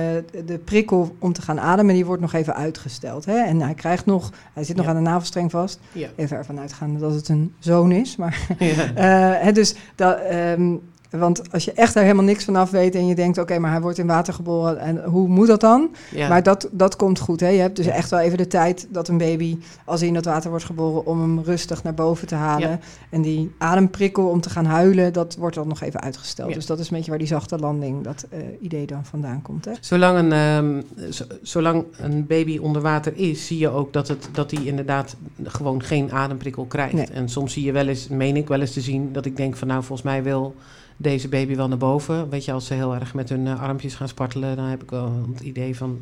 de 0.46 0.58
prikkel 0.66 1.16
om 1.20 1.34
te 1.34 1.42
gaan 1.42 1.60
ademen, 1.60 1.94
die 1.96 2.06
wordt 2.06 2.22
nog 2.22 2.34
even 2.34 2.56
uitgesteld. 2.56 3.26
Hè? 3.26 3.38
En 3.38 3.62
hij 3.62 3.74
krijgt 3.74 4.06
nog, 4.06 4.32
hij 4.54 4.64
zit 4.64 4.76
nog 4.76 4.86
Ja. 4.86 4.92
aan 4.92 5.04
de 5.04 5.10
navelstreng 5.10 5.52
vast. 5.52 5.80
Ja. 5.92 6.08
Even 6.16 6.38
ervan 6.38 6.60
uitgaande 6.60 7.00
dat 7.00 7.14
het 7.14 7.30
een 7.30 7.54
zoon 7.60 7.92
is. 7.92 8.16
Maar, 8.16 8.48
ja. 8.60 8.94
eh, 9.36 9.44
hè, 9.44 9.52
dus 9.52 9.76
dat, 9.96 10.20
ehm, 10.20 10.76
want 11.20 11.52
als 11.52 11.66
je 11.66 11.72
echt 11.72 11.94
daar 11.94 12.04
helemaal 12.04 12.24
niks 12.26 12.44
van 12.44 12.56
af 12.56 12.72
weet 12.72 12.96
en 12.96 13.08
je 13.08 13.16
denkt, 13.16 13.38
oké, 13.38 13.60
maar 13.60 13.72
hij 13.72 13.82
wordt 13.82 13.98
in 13.98 14.08
water 14.08 14.34
geboren 14.34 14.80
en 14.80 15.04
hoe 15.04 15.28
moet 15.28 15.48
dat 15.48 15.62
dan? 15.62 15.90
Ja. 16.12 16.28
Maar 16.30 16.44
dat, 16.44 16.68
dat 16.72 16.96
komt 16.96 17.20
goed. 17.20 17.40
Hè? 17.40 17.48
Je 17.48 17.60
hebt 17.62 17.76
dus 17.76 17.86
echt 17.86 18.10
wel 18.10 18.20
even 18.20 18.38
de 18.38 18.48
tijd 18.48 18.88
dat 18.90 19.08
een 19.08 19.18
baby, 19.18 19.58
als 19.86 20.00
hij 20.00 20.08
in 20.08 20.14
dat 20.16 20.26
water 20.26 20.50
wordt 20.50 20.66
geboren, 20.66 21.06
om 21.06 21.22
hem 21.22 21.40
rustig 21.40 21.84
naar 21.84 21.94
boven 21.94 22.28
te 22.28 22.36
halen. 22.36 22.70
Ja. 22.70 22.80
En 23.10 23.22
die 23.22 23.52
ademprikkel 23.58 24.28
om 24.28 24.42
te 24.42 24.50
gaan 24.50 24.66
huilen, 24.66 25.14
dat 25.14 25.36
wordt 25.36 25.56
dan 25.56 25.68
nog 25.68 25.82
even 25.82 26.02
uitgesteld. 26.02 26.50
Ja. 26.50 26.56
Dus 26.56 26.66
dat 26.66 26.80
is 26.80 26.90
een 26.90 26.96
beetje 26.96 27.10
waar 27.10 27.20
die 27.20 27.28
zachte 27.28 27.58
landing, 27.58 28.04
dat 28.04 28.26
eh, 28.30 28.40
idee 28.62 28.86
dan 28.86 29.06
vandaan 29.06 29.42
komt. 29.42 29.66
Hè? 29.66 29.72
Zolang 29.82 30.18
een, 30.18 30.32
ehm, 30.32 30.82
zo- 31.12 31.26
zolang 31.42 31.84
een 31.98 32.26
baby 32.28 32.58
onder 32.58 32.82
water 32.82 33.14
is, 33.16 33.46
zie 33.48 33.58
je 33.58 33.70
ook 33.70 33.94
dat, 33.94 34.08
het, 34.08 34.30
dat 34.32 34.50
die 34.50 34.66
inderdaad 34.66 35.16
gewoon 35.44 35.84
geen 35.84 36.12
ademprikkel 36.12 36.66
krijgt. 36.66 36.94
Nee. 36.94 37.06
En 37.14 37.30
soms 37.30 37.54
zie 37.54 37.64
je 37.64 37.72
wel 37.72 37.88
eens, 37.88 38.08
meen 38.08 38.36
ik 38.36 38.48
wel 38.48 38.60
eens 38.62 38.74
te 38.74 38.82
zien, 38.82 39.10
dat 39.14 39.26
ik 39.26 39.38
denk 39.38 39.56
van 39.56 39.68
nou, 39.68 39.84
volgens 39.84 40.08
mij 40.08 40.24
wil 40.24 40.56
deze 40.98 41.28
baby 41.30 41.56
wel 41.56 41.68
naar 41.68 41.78
boven. 41.78 42.30
Weet 42.30 42.46
je, 42.46 42.52
als 42.52 42.66
ze 42.66 42.74
heel 42.74 42.96
erg 42.96 43.14
met 43.14 43.30
hun 43.30 43.48
eh, 43.48 43.62
armpjes 43.62 43.96
gaan 43.96 44.08
spartelen, 44.08 44.56
dan 44.56 44.66
heb 44.66 44.84
ik 44.84 44.90
wel 44.90 45.26
het 45.34 45.42
idee 45.42 45.76
van... 45.78 46.00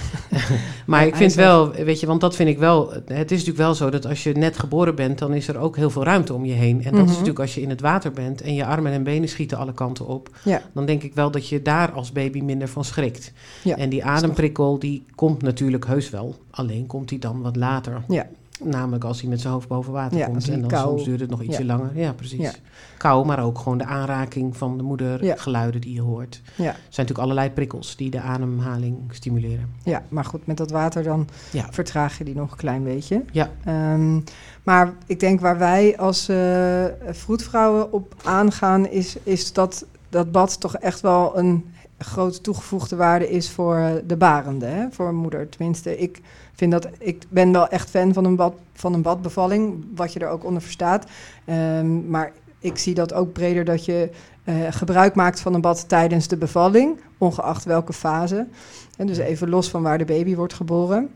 maar 0.86 1.00
Ja, 1.00 1.06
ik 1.06 1.14
vind 1.16 1.34
wel, 1.34 1.70
weet 1.72 2.00
je, 2.00 2.06
want 2.06 2.20
dat 2.20 2.36
vind 2.36 2.48
ik 2.48 2.58
wel... 2.58 2.90
Het 2.92 3.08
is 3.10 3.38
natuurlijk 3.38 3.56
wel 3.56 3.74
zo 3.74 3.90
dat 3.90 4.06
als 4.06 4.22
je 4.22 4.32
net 4.32 4.58
geboren 4.58 4.94
bent, 4.94 5.18
dan 5.18 5.32
is 5.34 5.48
er 5.48 5.58
ook 5.58 5.76
heel 5.76 5.90
veel 5.90 6.04
ruimte 6.04 6.34
om 6.34 6.44
je 6.44 6.52
heen. 6.52 6.76
En 6.84 6.90
dat 6.90 6.92
Mhm. 6.92 7.02
is 7.02 7.10
natuurlijk 7.10 7.38
als 7.38 7.54
je 7.54 7.60
in 7.60 7.68
het 7.70 7.80
water 7.80 8.12
bent 8.12 8.40
en 8.40 8.54
je 8.54 8.64
armen 8.64 8.92
en 8.92 9.02
benen 9.02 9.28
schieten 9.28 9.58
alle 9.58 9.72
kanten 9.72 10.06
op. 10.06 10.28
Ja. 10.44 10.62
Dan 10.74 10.86
denk 10.86 11.02
ik 11.02 11.14
wel 11.14 11.30
dat 11.30 11.48
je 11.48 11.62
daar 11.62 11.92
als 11.92 12.12
baby 12.12 12.40
minder 12.40 12.68
van 12.68 12.84
schrikt. 12.84 13.32
Ja, 13.62 13.76
en 13.76 13.88
die 13.88 14.04
ademprikkel, 14.04 14.78
die 14.78 15.04
komt 15.14 15.42
natuurlijk 15.42 15.86
heus 15.86 16.10
wel. 16.10 16.34
Alleen 16.50 16.86
komt 16.86 17.08
die 17.08 17.18
dan 17.18 17.40
wat 17.42 17.56
later. 17.56 18.02
Ja. 18.08 18.26
Namelijk 18.64 19.04
als 19.04 19.20
hij 19.20 19.30
met 19.30 19.40
zijn 19.40 19.52
hoofd 19.52 19.68
boven 19.68 19.92
water 19.92 20.18
Ja, 20.18 20.26
komt. 20.26 20.48
En 20.48 20.60
dan 20.60 20.68
kou- 20.68 20.88
soms 20.88 21.04
duurt 21.04 21.20
het 21.20 21.30
nog 21.30 21.42
ietsje 21.42 21.60
Ja. 21.64 21.66
langer. 21.76 21.90
Ja, 21.98 22.12
precies. 22.12 22.38
Ja. 22.40 22.52
Kou, 22.96 23.26
maar 23.26 23.42
ook 23.44 23.58
gewoon 23.58 23.78
de 23.78 23.84
aanraking 23.84 24.56
van 24.56 24.76
de 24.76 24.82
moeder, 24.82 25.38
geluiden 25.38 25.80
die 25.80 25.94
je 25.94 26.00
hoort. 26.00 26.40
Ja. 26.44 26.64
Er 26.64 26.72
zijn 26.72 26.76
natuurlijk 26.88 27.18
allerlei 27.18 27.50
prikkels 27.50 27.96
die 27.96 28.10
de 28.10 28.20
ademhaling 28.20 28.96
stimuleren. 29.10 29.68
ja, 29.84 30.02
maar 30.08 30.24
goed, 30.24 30.46
met 30.46 30.56
dat 30.56 30.70
water 30.70 31.02
dan 31.02 31.28
vertraag 31.70 32.18
je 32.18 32.24
die 32.24 32.34
nog 32.34 32.50
een 32.50 32.56
klein 32.56 32.84
beetje. 32.84 33.22
Ja. 33.32 33.50
Ehm, 33.64 34.20
maar 34.62 34.92
ik 35.06 35.20
denk 35.20 35.40
waar 35.40 35.58
wij 35.58 35.98
als 35.98 36.28
eh 36.28 36.84
vroedvrouwen 37.10 37.92
op 37.92 38.14
aangaan, 38.24 38.86
is, 38.86 39.16
is 39.22 39.52
dat 39.52 39.86
dat 40.08 40.32
bad 40.32 40.60
toch 40.60 40.76
echt 40.76 41.00
wel 41.00 41.38
een 41.38 41.64
grote 42.04 42.40
toegevoegde 42.40 42.96
waarde 42.96 43.30
is 43.30 43.50
voor 43.50 44.02
de 44.06 44.16
barende, 44.16 44.66
hè, 44.66 44.86
voor 44.90 45.08
een 45.08 45.16
moeder. 45.16 45.48
Tenminste, 45.48 45.98
ik 45.98 46.20
vind 46.52 46.72
dat 46.72 46.88
ik 46.98 47.24
ben 47.28 47.52
wel 47.52 47.68
echt 47.68 47.90
fan 47.90 48.12
van 48.12 48.24
een, 48.24 48.36
bad, 48.36 48.54
van 48.74 48.94
een 48.94 49.02
badbevalling, 49.02 49.84
wat 49.94 50.12
je 50.12 50.20
er 50.20 50.28
ook 50.28 50.44
onder 50.44 50.62
verstaat. 50.62 51.06
Ehm, 51.44 52.10
maar 52.10 52.32
ik 52.58 52.78
zie 52.78 52.94
dat 52.94 53.12
ook 53.12 53.32
breder 53.32 53.64
dat 53.64 53.84
je 53.84 54.10
uh, 54.44 54.54
gebruik 54.70 55.14
maakt 55.14 55.40
van 55.40 55.54
een 55.54 55.60
bad 55.60 55.88
tijdens 55.88 56.28
de 56.28 56.36
bevalling, 56.36 57.00
ongeacht 57.18 57.64
welke 57.64 57.92
fase. 57.92 58.46
En 58.96 59.06
dus 59.06 59.18
even 59.18 59.48
los 59.48 59.70
van 59.70 59.82
waar 59.82 59.98
de 59.98 60.04
baby 60.04 60.34
wordt 60.34 60.54
geboren. 60.54 61.10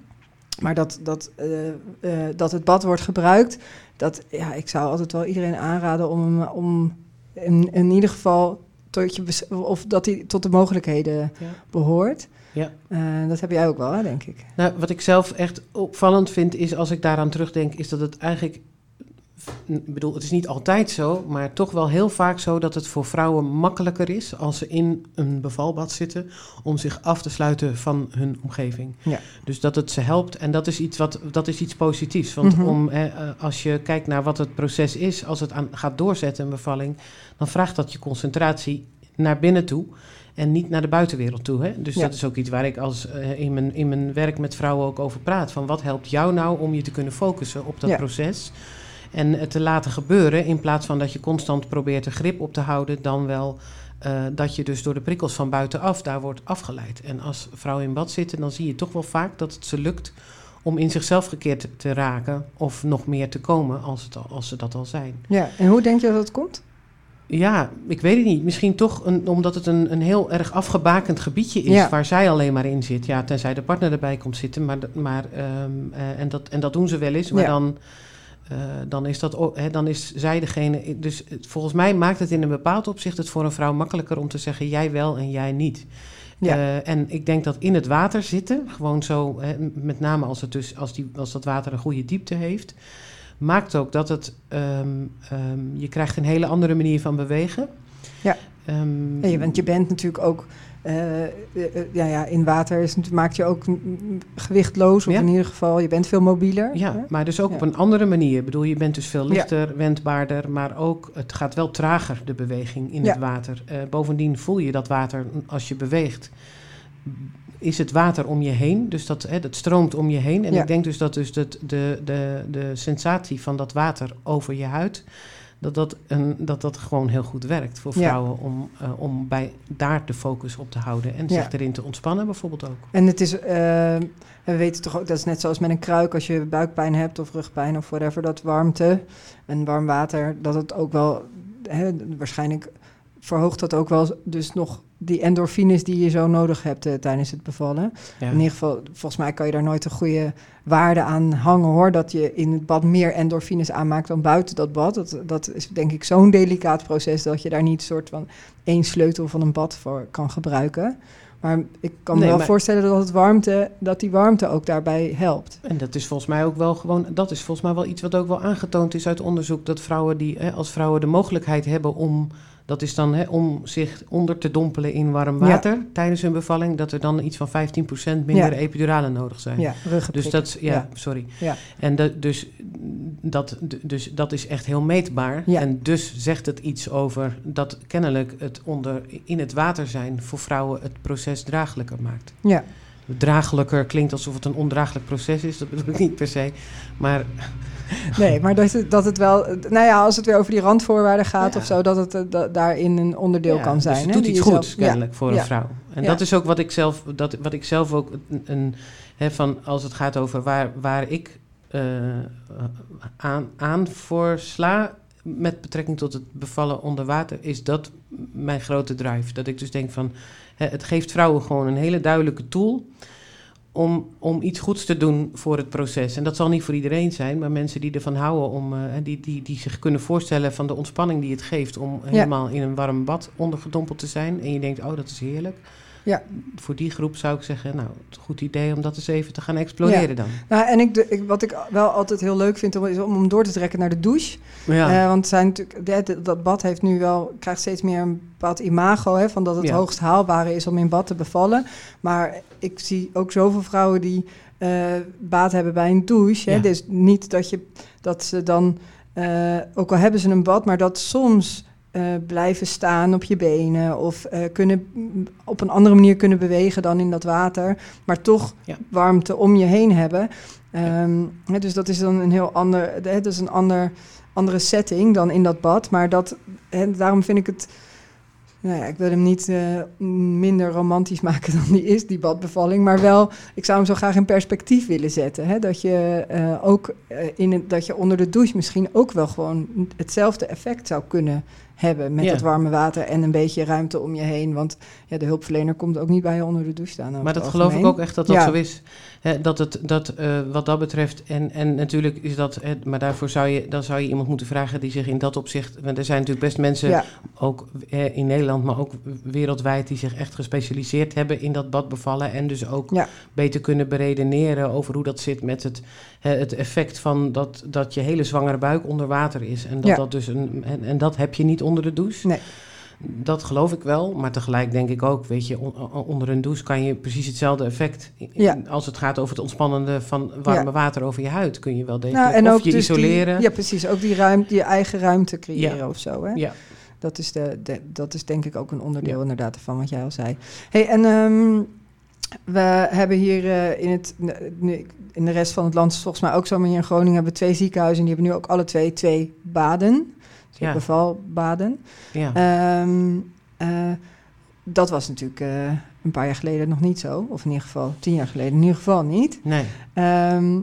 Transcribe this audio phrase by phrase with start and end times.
[0.61, 1.69] Maar dat, dat, uh,
[2.01, 3.59] uh, dat het bad wordt gebruikt,
[3.97, 6.97] dat, ja, ik zou altijd wel iedereen aanraden om, om
[7.33, 8.61] in, in ieder geval
[8.95, 11.47] tot je, of dat hij tot de mogelijkheden ja.
[11.71, 12.29] behoort.
[12.53, 12.73] Ja.
[12.89, 14.45] Uh, dat heb jij ook wel, hè, denk ik.
[14.57, 18.17] Nou, wat ik zelf echt opvallend vind, is als ik daaraan terugdenk, is dat het
[18.19, 18.61] eigenlijk
[19.67, 22.87] ik bedoel, het is niet altijd zo, maar toch wel heel vaak zo dat het
[22.87, 26.31] voor vrouwen makkelijker is als ze in een bevalbad zitten
[26.63, 28.95] om zich af te sluiten van hun omgeving.
[29.03, 29.21] Ja.
[29.45, 32.35] Dus dat het ze helpt en dat is iets, wat, dat is iets positiefs.
[32.35, 32.69] Want mm-hmm.
[32.69, 36.45] om, eh, als je kijkt naar wat het proces is, als het aan, gaat doorzetten,
[36.45, 36.97] een bevalling,
[37.37, 38.87] dan vraagt dat je concentratie
[39.17, 39.85] naar binnen toe
[40.35, 41.65] en niet naar de buitenwereld toe.
[41.65, 41.83] Hè?
[41.83, 44.55] Dus dat is ook iets waar ik als, uh, in, mijn, in mijn werk met
[44.55, 45.53] vrouwen ook over praat.
[45.53, 47.97] Van wat helpt jou nou om je te kunnen focussen op dat ja.
[47.97, 48.53] proces?
[49.15, 52.53] En het te laten gebeuren in plaats van dat je constant probeert de grip op
[52.53, 53.59] te houden, dan wel
[54.07, 57.01] uh, dat je dus door de prikkels van buitenaf daar wordt afgeleid.
[57.01, 59.79] En als vrouwen in bad zitten, dan zie je toch wel vaak dat het ze
[59.79, 60.13] lukt
[60.63, 64.49] om in zichzelf gekeerd te raken of nog meer te komen als, het al, als
[64.49, 65.15] ze dat al zijn.
[65.29, 66.63] Ja, en hoe denk je dat dat komt?
[67.27, 68.45] Ja, ik weet het niet.
[68.45, 71.89] Misschien toch een, omdat het een, een heel erg afgebakend gebiedje is ja.
[71.89, 73.07] waar zij alleen maar in zit.
[73.07, 74.65] Ja, tenzij de partner erbij komt zitten.
[74.65, 77.33] Maar, maar, um, uh, en, dat, en dat doen ze wel eens.
[77.33, 77.49] Maar ja.
[77.49, 77.77] dan
[78.53, 78.59] uh,
[78.89, 80.99] dan, is dat, he, dan is zij degene.
[80.99, 84.29] Dus volgens mij maakt het in een bepaald opzicht het voor een vrouw makkelijker om
[84.29, 85.87] te zeggen jij wel en jij niet.
[86.39, 86.57] Ja.
[86.57, 90.41] Uh, en ik denk dat in het water zitten, gewoon zo, he, met name als,
[90.41, 92.75] het dus, als, die, als dat water een goede diepte heeft,
[93.39, 97.69] maakt ook dat het, um, um, je krijgt een hele andere manier van bewegen.
[98.21, 98.37] Ja,
[98.69, 100.47] um, ja want je bent natuurlijk ook
[101.93, 103.65] ja, ja, in water is, maakt je ook
[104.35, 105.21] gewichtloos, of ja.
[105.21, 106.71] in ieder geval, je bent veel mobieler.
[106.77, 107.01] Ja, hè?
[107.09, 107.55] maar dus ook ja.
[107.55, 108.39] op een andere manier.
[108.39, 112.35] Ik bedoel, je bent dus veel lichter, wendbaarder, maar ook, het gaat wel trager, de
[112.35, 113.63] beweging in het water.
[113.91, 116.31] Bovendien voel je dat water als je beweegt.
[117.59, 120.45] Is het water om je heen, dus dat, hè, dat stroomt om je heen.
[120.45, 124.55] En ik denk dus dat dus de, de, de, de sensatie van dat water over
[124.55, 125.05] je huid
[125.65, 128.47] dat dat, een, dat dat gewoon heel goed werkt voor vrouwen ja.
[128.47, 131.43] om, uh, om bij daar de focus op te houden en ja.
[131.43, 132.77] zich erin te ontspannen bijvoorbeeld ook.
[132.91, 133.41] En het is, uh,
[134.45, 137.19] we weten toch ook, dat is net zoals met een kruik als je buikpijn hebt
[137.19, 139.03] of rugpijn of whatever, dat warmte
[139.47, 141.23] en warm water, dat het ook wel,
[141.69, 142.73] hè, waarschijnlijk
[143.25, 147.31] verhoogt dat ook wel dus nog die endorfines die je zo nodig hebt uh, tijdens
[147.31, 147.93] het bevallen.
[148.21, 148.27] Ja.
[148.27, 151.91] In ieder geval, volgens mij kan je daar nooit een goede waarde aan hangen hoor.
[151.91, 154.95] Dat je in het bad meer endorfines aanmaakt dan buiten dat bad.
[154.95, 158.29] Dat, dat is denk ik zo'n delicaat proces dat je daar niet een soort van
[158.65, 160.99] één sleutel van een bad voor kan gebruiken.
[161.41, 162.47] Maar ik kan me nee, wel maar...
[162.47, 165.59] voorstellen dat, het warmte, dat die warmte ook daarbij helpt.
[165.63, 168.15] En dat is volgens mij ook wel gewoon, dat is volgens mij wel iets wat
[168.15, 169.67] ook wel aangetoond is uit onderzoek.
[169.67, 172.29] Dat vrouwen die, hè, als vrouwen de mogelijkheid hebben om
[172.67, 175.87] dat is dan hè, om zich onder te dompelen in warm water ja.
[175.93, 177.51] tijdens hun bevalling, dat er dan iets van 15%
[178.05, 178.51] minder ja.
[178.51, 179.61] epiduralen nodig zijn.
[179.61, 179.75] Ja,
[180.11, 180.89] dus dat, ja, ja.
[180.93, 181.27] sorry.
[181.41, 181.57] Ja.
[181.79, 182.47] En dat, dus,
[183.21, 185.45] dat, dus dat is echt heel meetbaar.
[185.47, 190.39] En dus zegt het iets over dat kennelijk het onder, in het water zijn voor
[190.39, 192.33] vrouwen het proces draaglijker maakt.
[192.41, 192.65] Ja.
[193.19, 196.53] Draaglijker klinkt alsof het een ondraaglijk proces is, dat bedoel ik niet per se.
[196.97, 197.25] Maar
[198.19, 201.55] Nee, maar dat, dat het wel, nou ja, als het weer over die randvoorwaarden gaat
[201.55, 201.61] ja.
[201.61, 203.95] of zo, dat het da, daarin een onderdeel ja, kan zijn.
[203.95, 205.69] Dus het doet iets goeds, zelf, kennelijk, voor een vrouw.
[205.95, 208.75] En dat is ook wat ik zelf, dat, wat ik zelf ook, een, een,
[209.17, 211.39] hè, van als het gaat over waar, waar ik
[211.71, 211.83] uh,
[213.17, 217.91] aan, aan voor sla met betrekking tot het bevallen onder water, is dat
[218.33, 219.33] mijn grote drive.
[219.33, 220.13] Dat ik dus denk van,
[220.55, 222.87] hè, het geeft vrouwen gewoon een hele duidelijke tool
[223.77, 226.17] om, om iets goeds te doen voor het proces.
[226.17, 229.21] En dat zal niet voor iedereen zijn, maar mensen die ervan houden, om, uh, die,
[229.21, 232.11] die, die zich kunnen voorstellen van de ontspanning die het geeft om ja.
[232.11, 234.41] helemaal in een warm bad ondergedompeld te zijn.
[234.41, 235.57] En je denkt, oh, dat is heerlijk.
[236.05, 236.23] Ja.
[236.57, 239.41] Voor die groep zou ik zeggen, nou, het goed idee om dat eens even te
[239.41, 240.15] gaan exploreren ja.
[240.15, 240.27] dan.
[240.49, 243.29] Nou, en ik, ik, wat ik wel altijd heel leuk vind, om, is om hem
[243.29, 244.39] door te trekken naar de douche.
[244.65, 245.03] Ja.
[245.03, 249.15] Uh, want zijn dat, dat bad heeft nu wel, krijgt steeds meer een bepaald imago,
[249.15, 249.75] hè, van dat het ja.
[249.75, 251.67] hoogst haalbare is om in bad te bevallen.
[252.01, 254.25] Maar ik zie ook zoveel vrouwen die
[254.59, 254.85] uh,
[255.19, 256.51] baat hebben bij een douche.
[256.51, 257.67] Hè, dus niet dat, je,
[258.01, 258.79] dat ze dan,
[259.15, 261.65] uh, ook al hebben ze een bad, maar dat soms
[261.97, 264.87] uh, blijven staan op je benen of uh, kunnen
[265.45, 268.77] op een andere manier kunnen bewegen dan in dat water, maar toch ja.
[268.89, 270.31] warmte om je heen hebben.
[270.73, 271.59] Um, ja.
[271.59, 273.93] dus dat is dan een heel ander, dat is een ander,
[274.33, 275.91] andere setting dan in dat bad.
[275.91, 276.37] Maar dat,
[276.97, 277.69] daarom vind ik het
[278.65, 279.83] Nou ja, ik wil hem niet uh,
[280.39, 282.85] minder romantisch maken dan die is, die badbevalling.
[282.85, 285.47] Maar wel, ik zou hem zo graag in perspectief willen zetten.
[285.47, 285.59] Hè?
[285.59, 289.27] Dat je uh, ook uh, in het, dat je onder de douche misschien ook wel
[289.27, 292.31] gewoon hetzelfde effect zou kunnen hebben met Ja.
[292.33, 294.53] het warme water en een beetje ruimte om je heen.
[294.55, 294.77] Want
[295.15, 297.23] ja, de hulpverlener komt ook niet bij je onder de douche staan.
[297.23, 298.45] Maar dat geloof ik ook echt dat dat Ja.
[298.45, 298.83] zo is.
[299.41, 303.49] Dat het, dat, eh, wat dat betreft, en, en natuurlijk is dat, maar daarvoor zou
[303.49, 306.19] je, dan zou je iemand moeten vragen die zich in dat opzicht, want er zijn
[306.19, 307.05] natuurlijk best mensen, Ja,
[307.39, 307.67] ook
[308.13, 308.93] in Nederland, maar ook
[309.23, 313.09] wereldwijd, die zich echt gespecialiseerd hebben in dat badbevallen en dus ook Ja.
[313.33, 315.83] beter kunnen beredeneren over hoe dat zit met het,
[316.21, 319.67] het effect van dat, dat je hele zwangere buik onder water is.
[319.67, 322.27] En dat, dat, dus een, en, en dat heb je niet onder de douche.
[322.27, 322.39] Nee.
[323.07, 326.41] Dat geloof ik wel, maar tegelijk denk ik ook, weet je, on- on- onder een
[326.41, 328.13] douche kan je precies hetzelfde effect.
[328.33, 328.59] Ja.
[328.69, 330.71] Als het gaat over het ontspannende van warme Ja.
[330.73, 332.25] water over je huid, kun je wel degelijk.
[332.27, 333.41] nou, en of ook je dus die- isoleren.
[333.41, 333.87] ja, precies.
[333.87, 335.89] Ook die ruimte, je eigen ruimte creëren Ja.
[335.89, 336.25] of zo.
[336.25, 336.33] Hè?
[336.33, 336.53] Ja.
[336.99, 340.03] Dat, is de, de- dat is denk ik ook een onderdeel inderdaad van wat jij
[340.03, 340.37] al zei.
[340.71, 341.61] Hey, en ehm,
[342.45, 344.15] we hebben hier eh, in, het,
[345.13, 347.33] in de rest van het land, volgens mij ook zo, maar hier in Groningen hebben
[347.33, 347.99] we twee ziekenhuizen.
[347.99, 350.15] En die hebben nu ook alle twee twee baden.
[350.59, 350.73] Ja.
[350.73, 351.81] bevalbaden.
[352.13, 352.31] ja.
[352.35, 353.17] Ehm,
[353.57, 353.93] eh,
[354.63, 355.67] dat was natuurlijk eh,
[356.03, 357.27] een paar jaar geleden nog niet zo.
[357.29, 359.41] Of in ieder geval tien jaar geleden in ieder geval niet.
[359.43, 359.65] nee.
[359.93, 360.59] Ehm,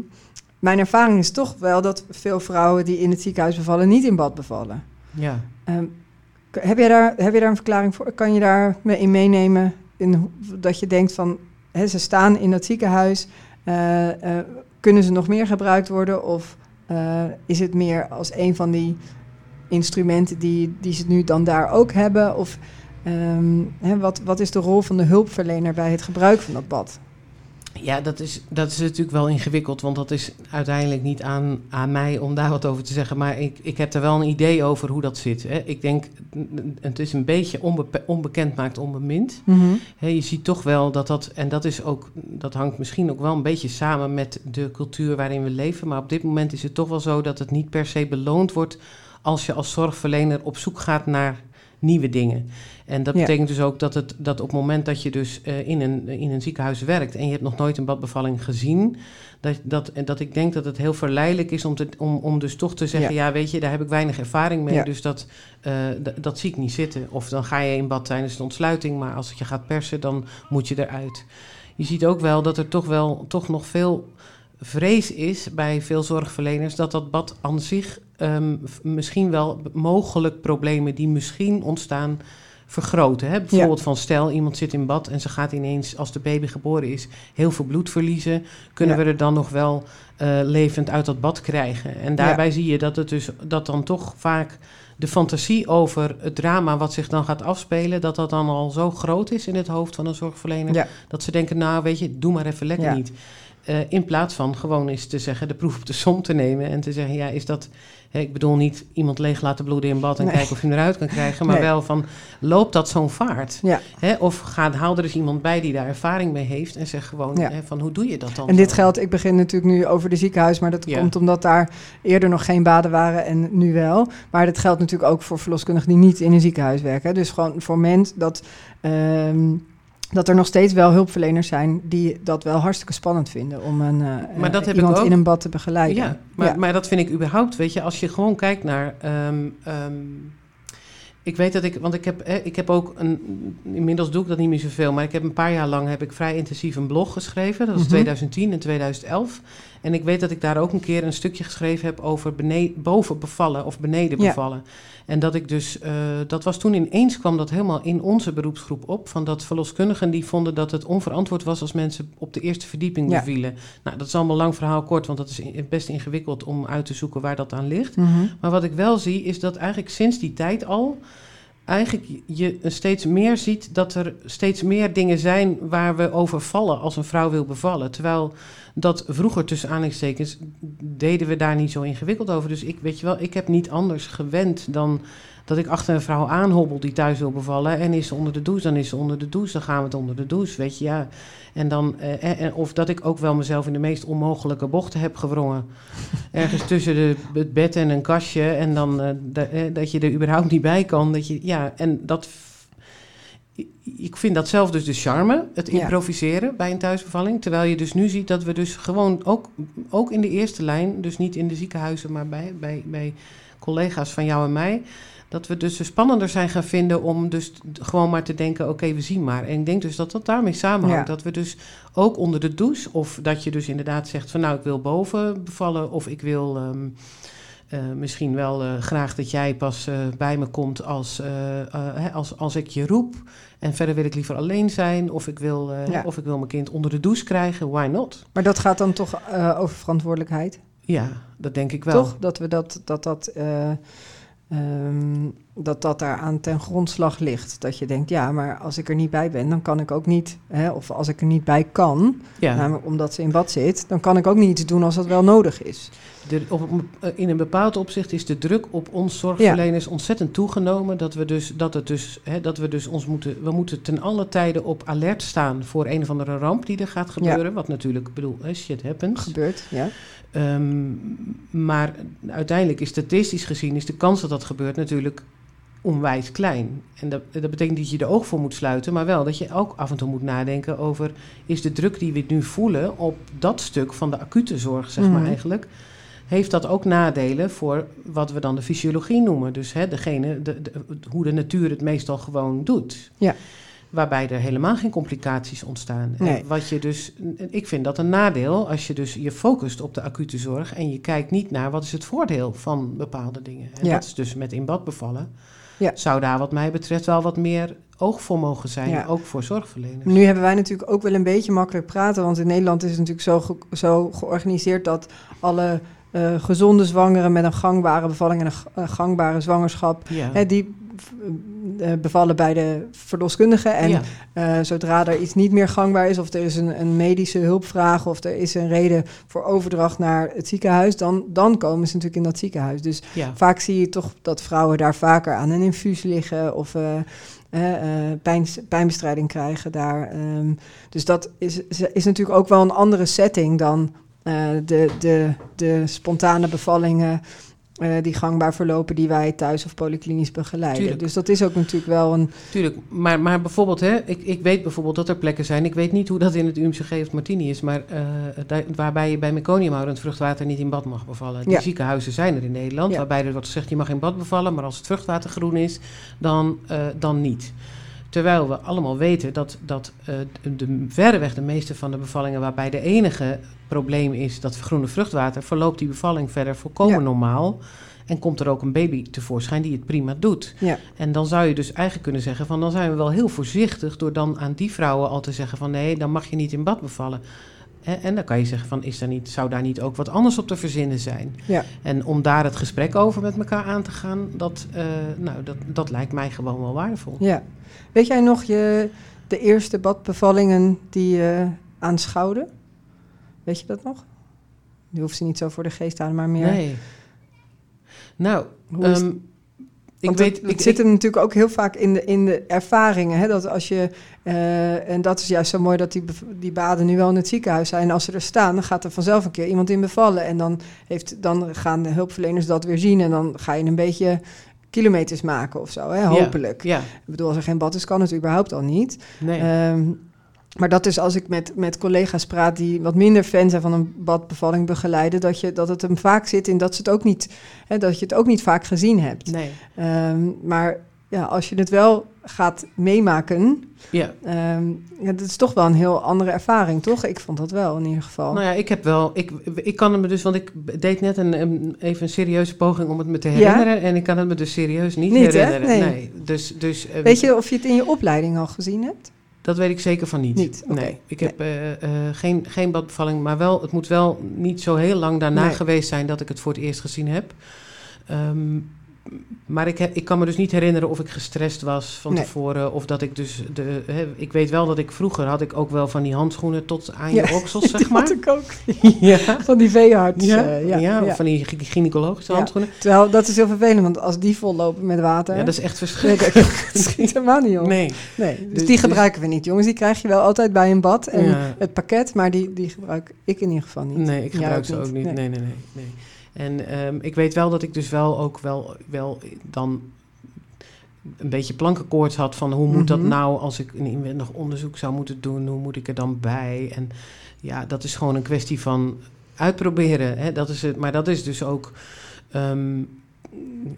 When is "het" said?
3.09-3.21, 17.59-17.73, 25.91-26.01, 36.81-36.99, 46.63-46.73, 47.39-47.51, 53.93-54.13, 54.47-54.55, 60.65-60.77, 69.29-69.37, 92.95-93.09, 96.19-96.35, 99.55-99.67, 160.71-160.85, 189.83-189.93, 197.33-197.53, 205.53-205.71, 261.73-261.87, 291.69-291.81, 301.91-302.05, 312.89-312.99, 330.35-330.47, 356.45-356.57, 364.77-364.85, 379.71-379.85, 392.43-392.55, 410.41-410.51, 417.15-417.27, 428.01-428.13, 435.67-435.81, 436.81-436.89, 438.05-438.13, 441.55-441.69, 449.91-450.01, 452.99-453.07, 454.17-454.27, 457.55-457.65, 463.61-463.71, 466.27-466.39, 466.53-466.61, 491.57-491.73, 510.61-510.75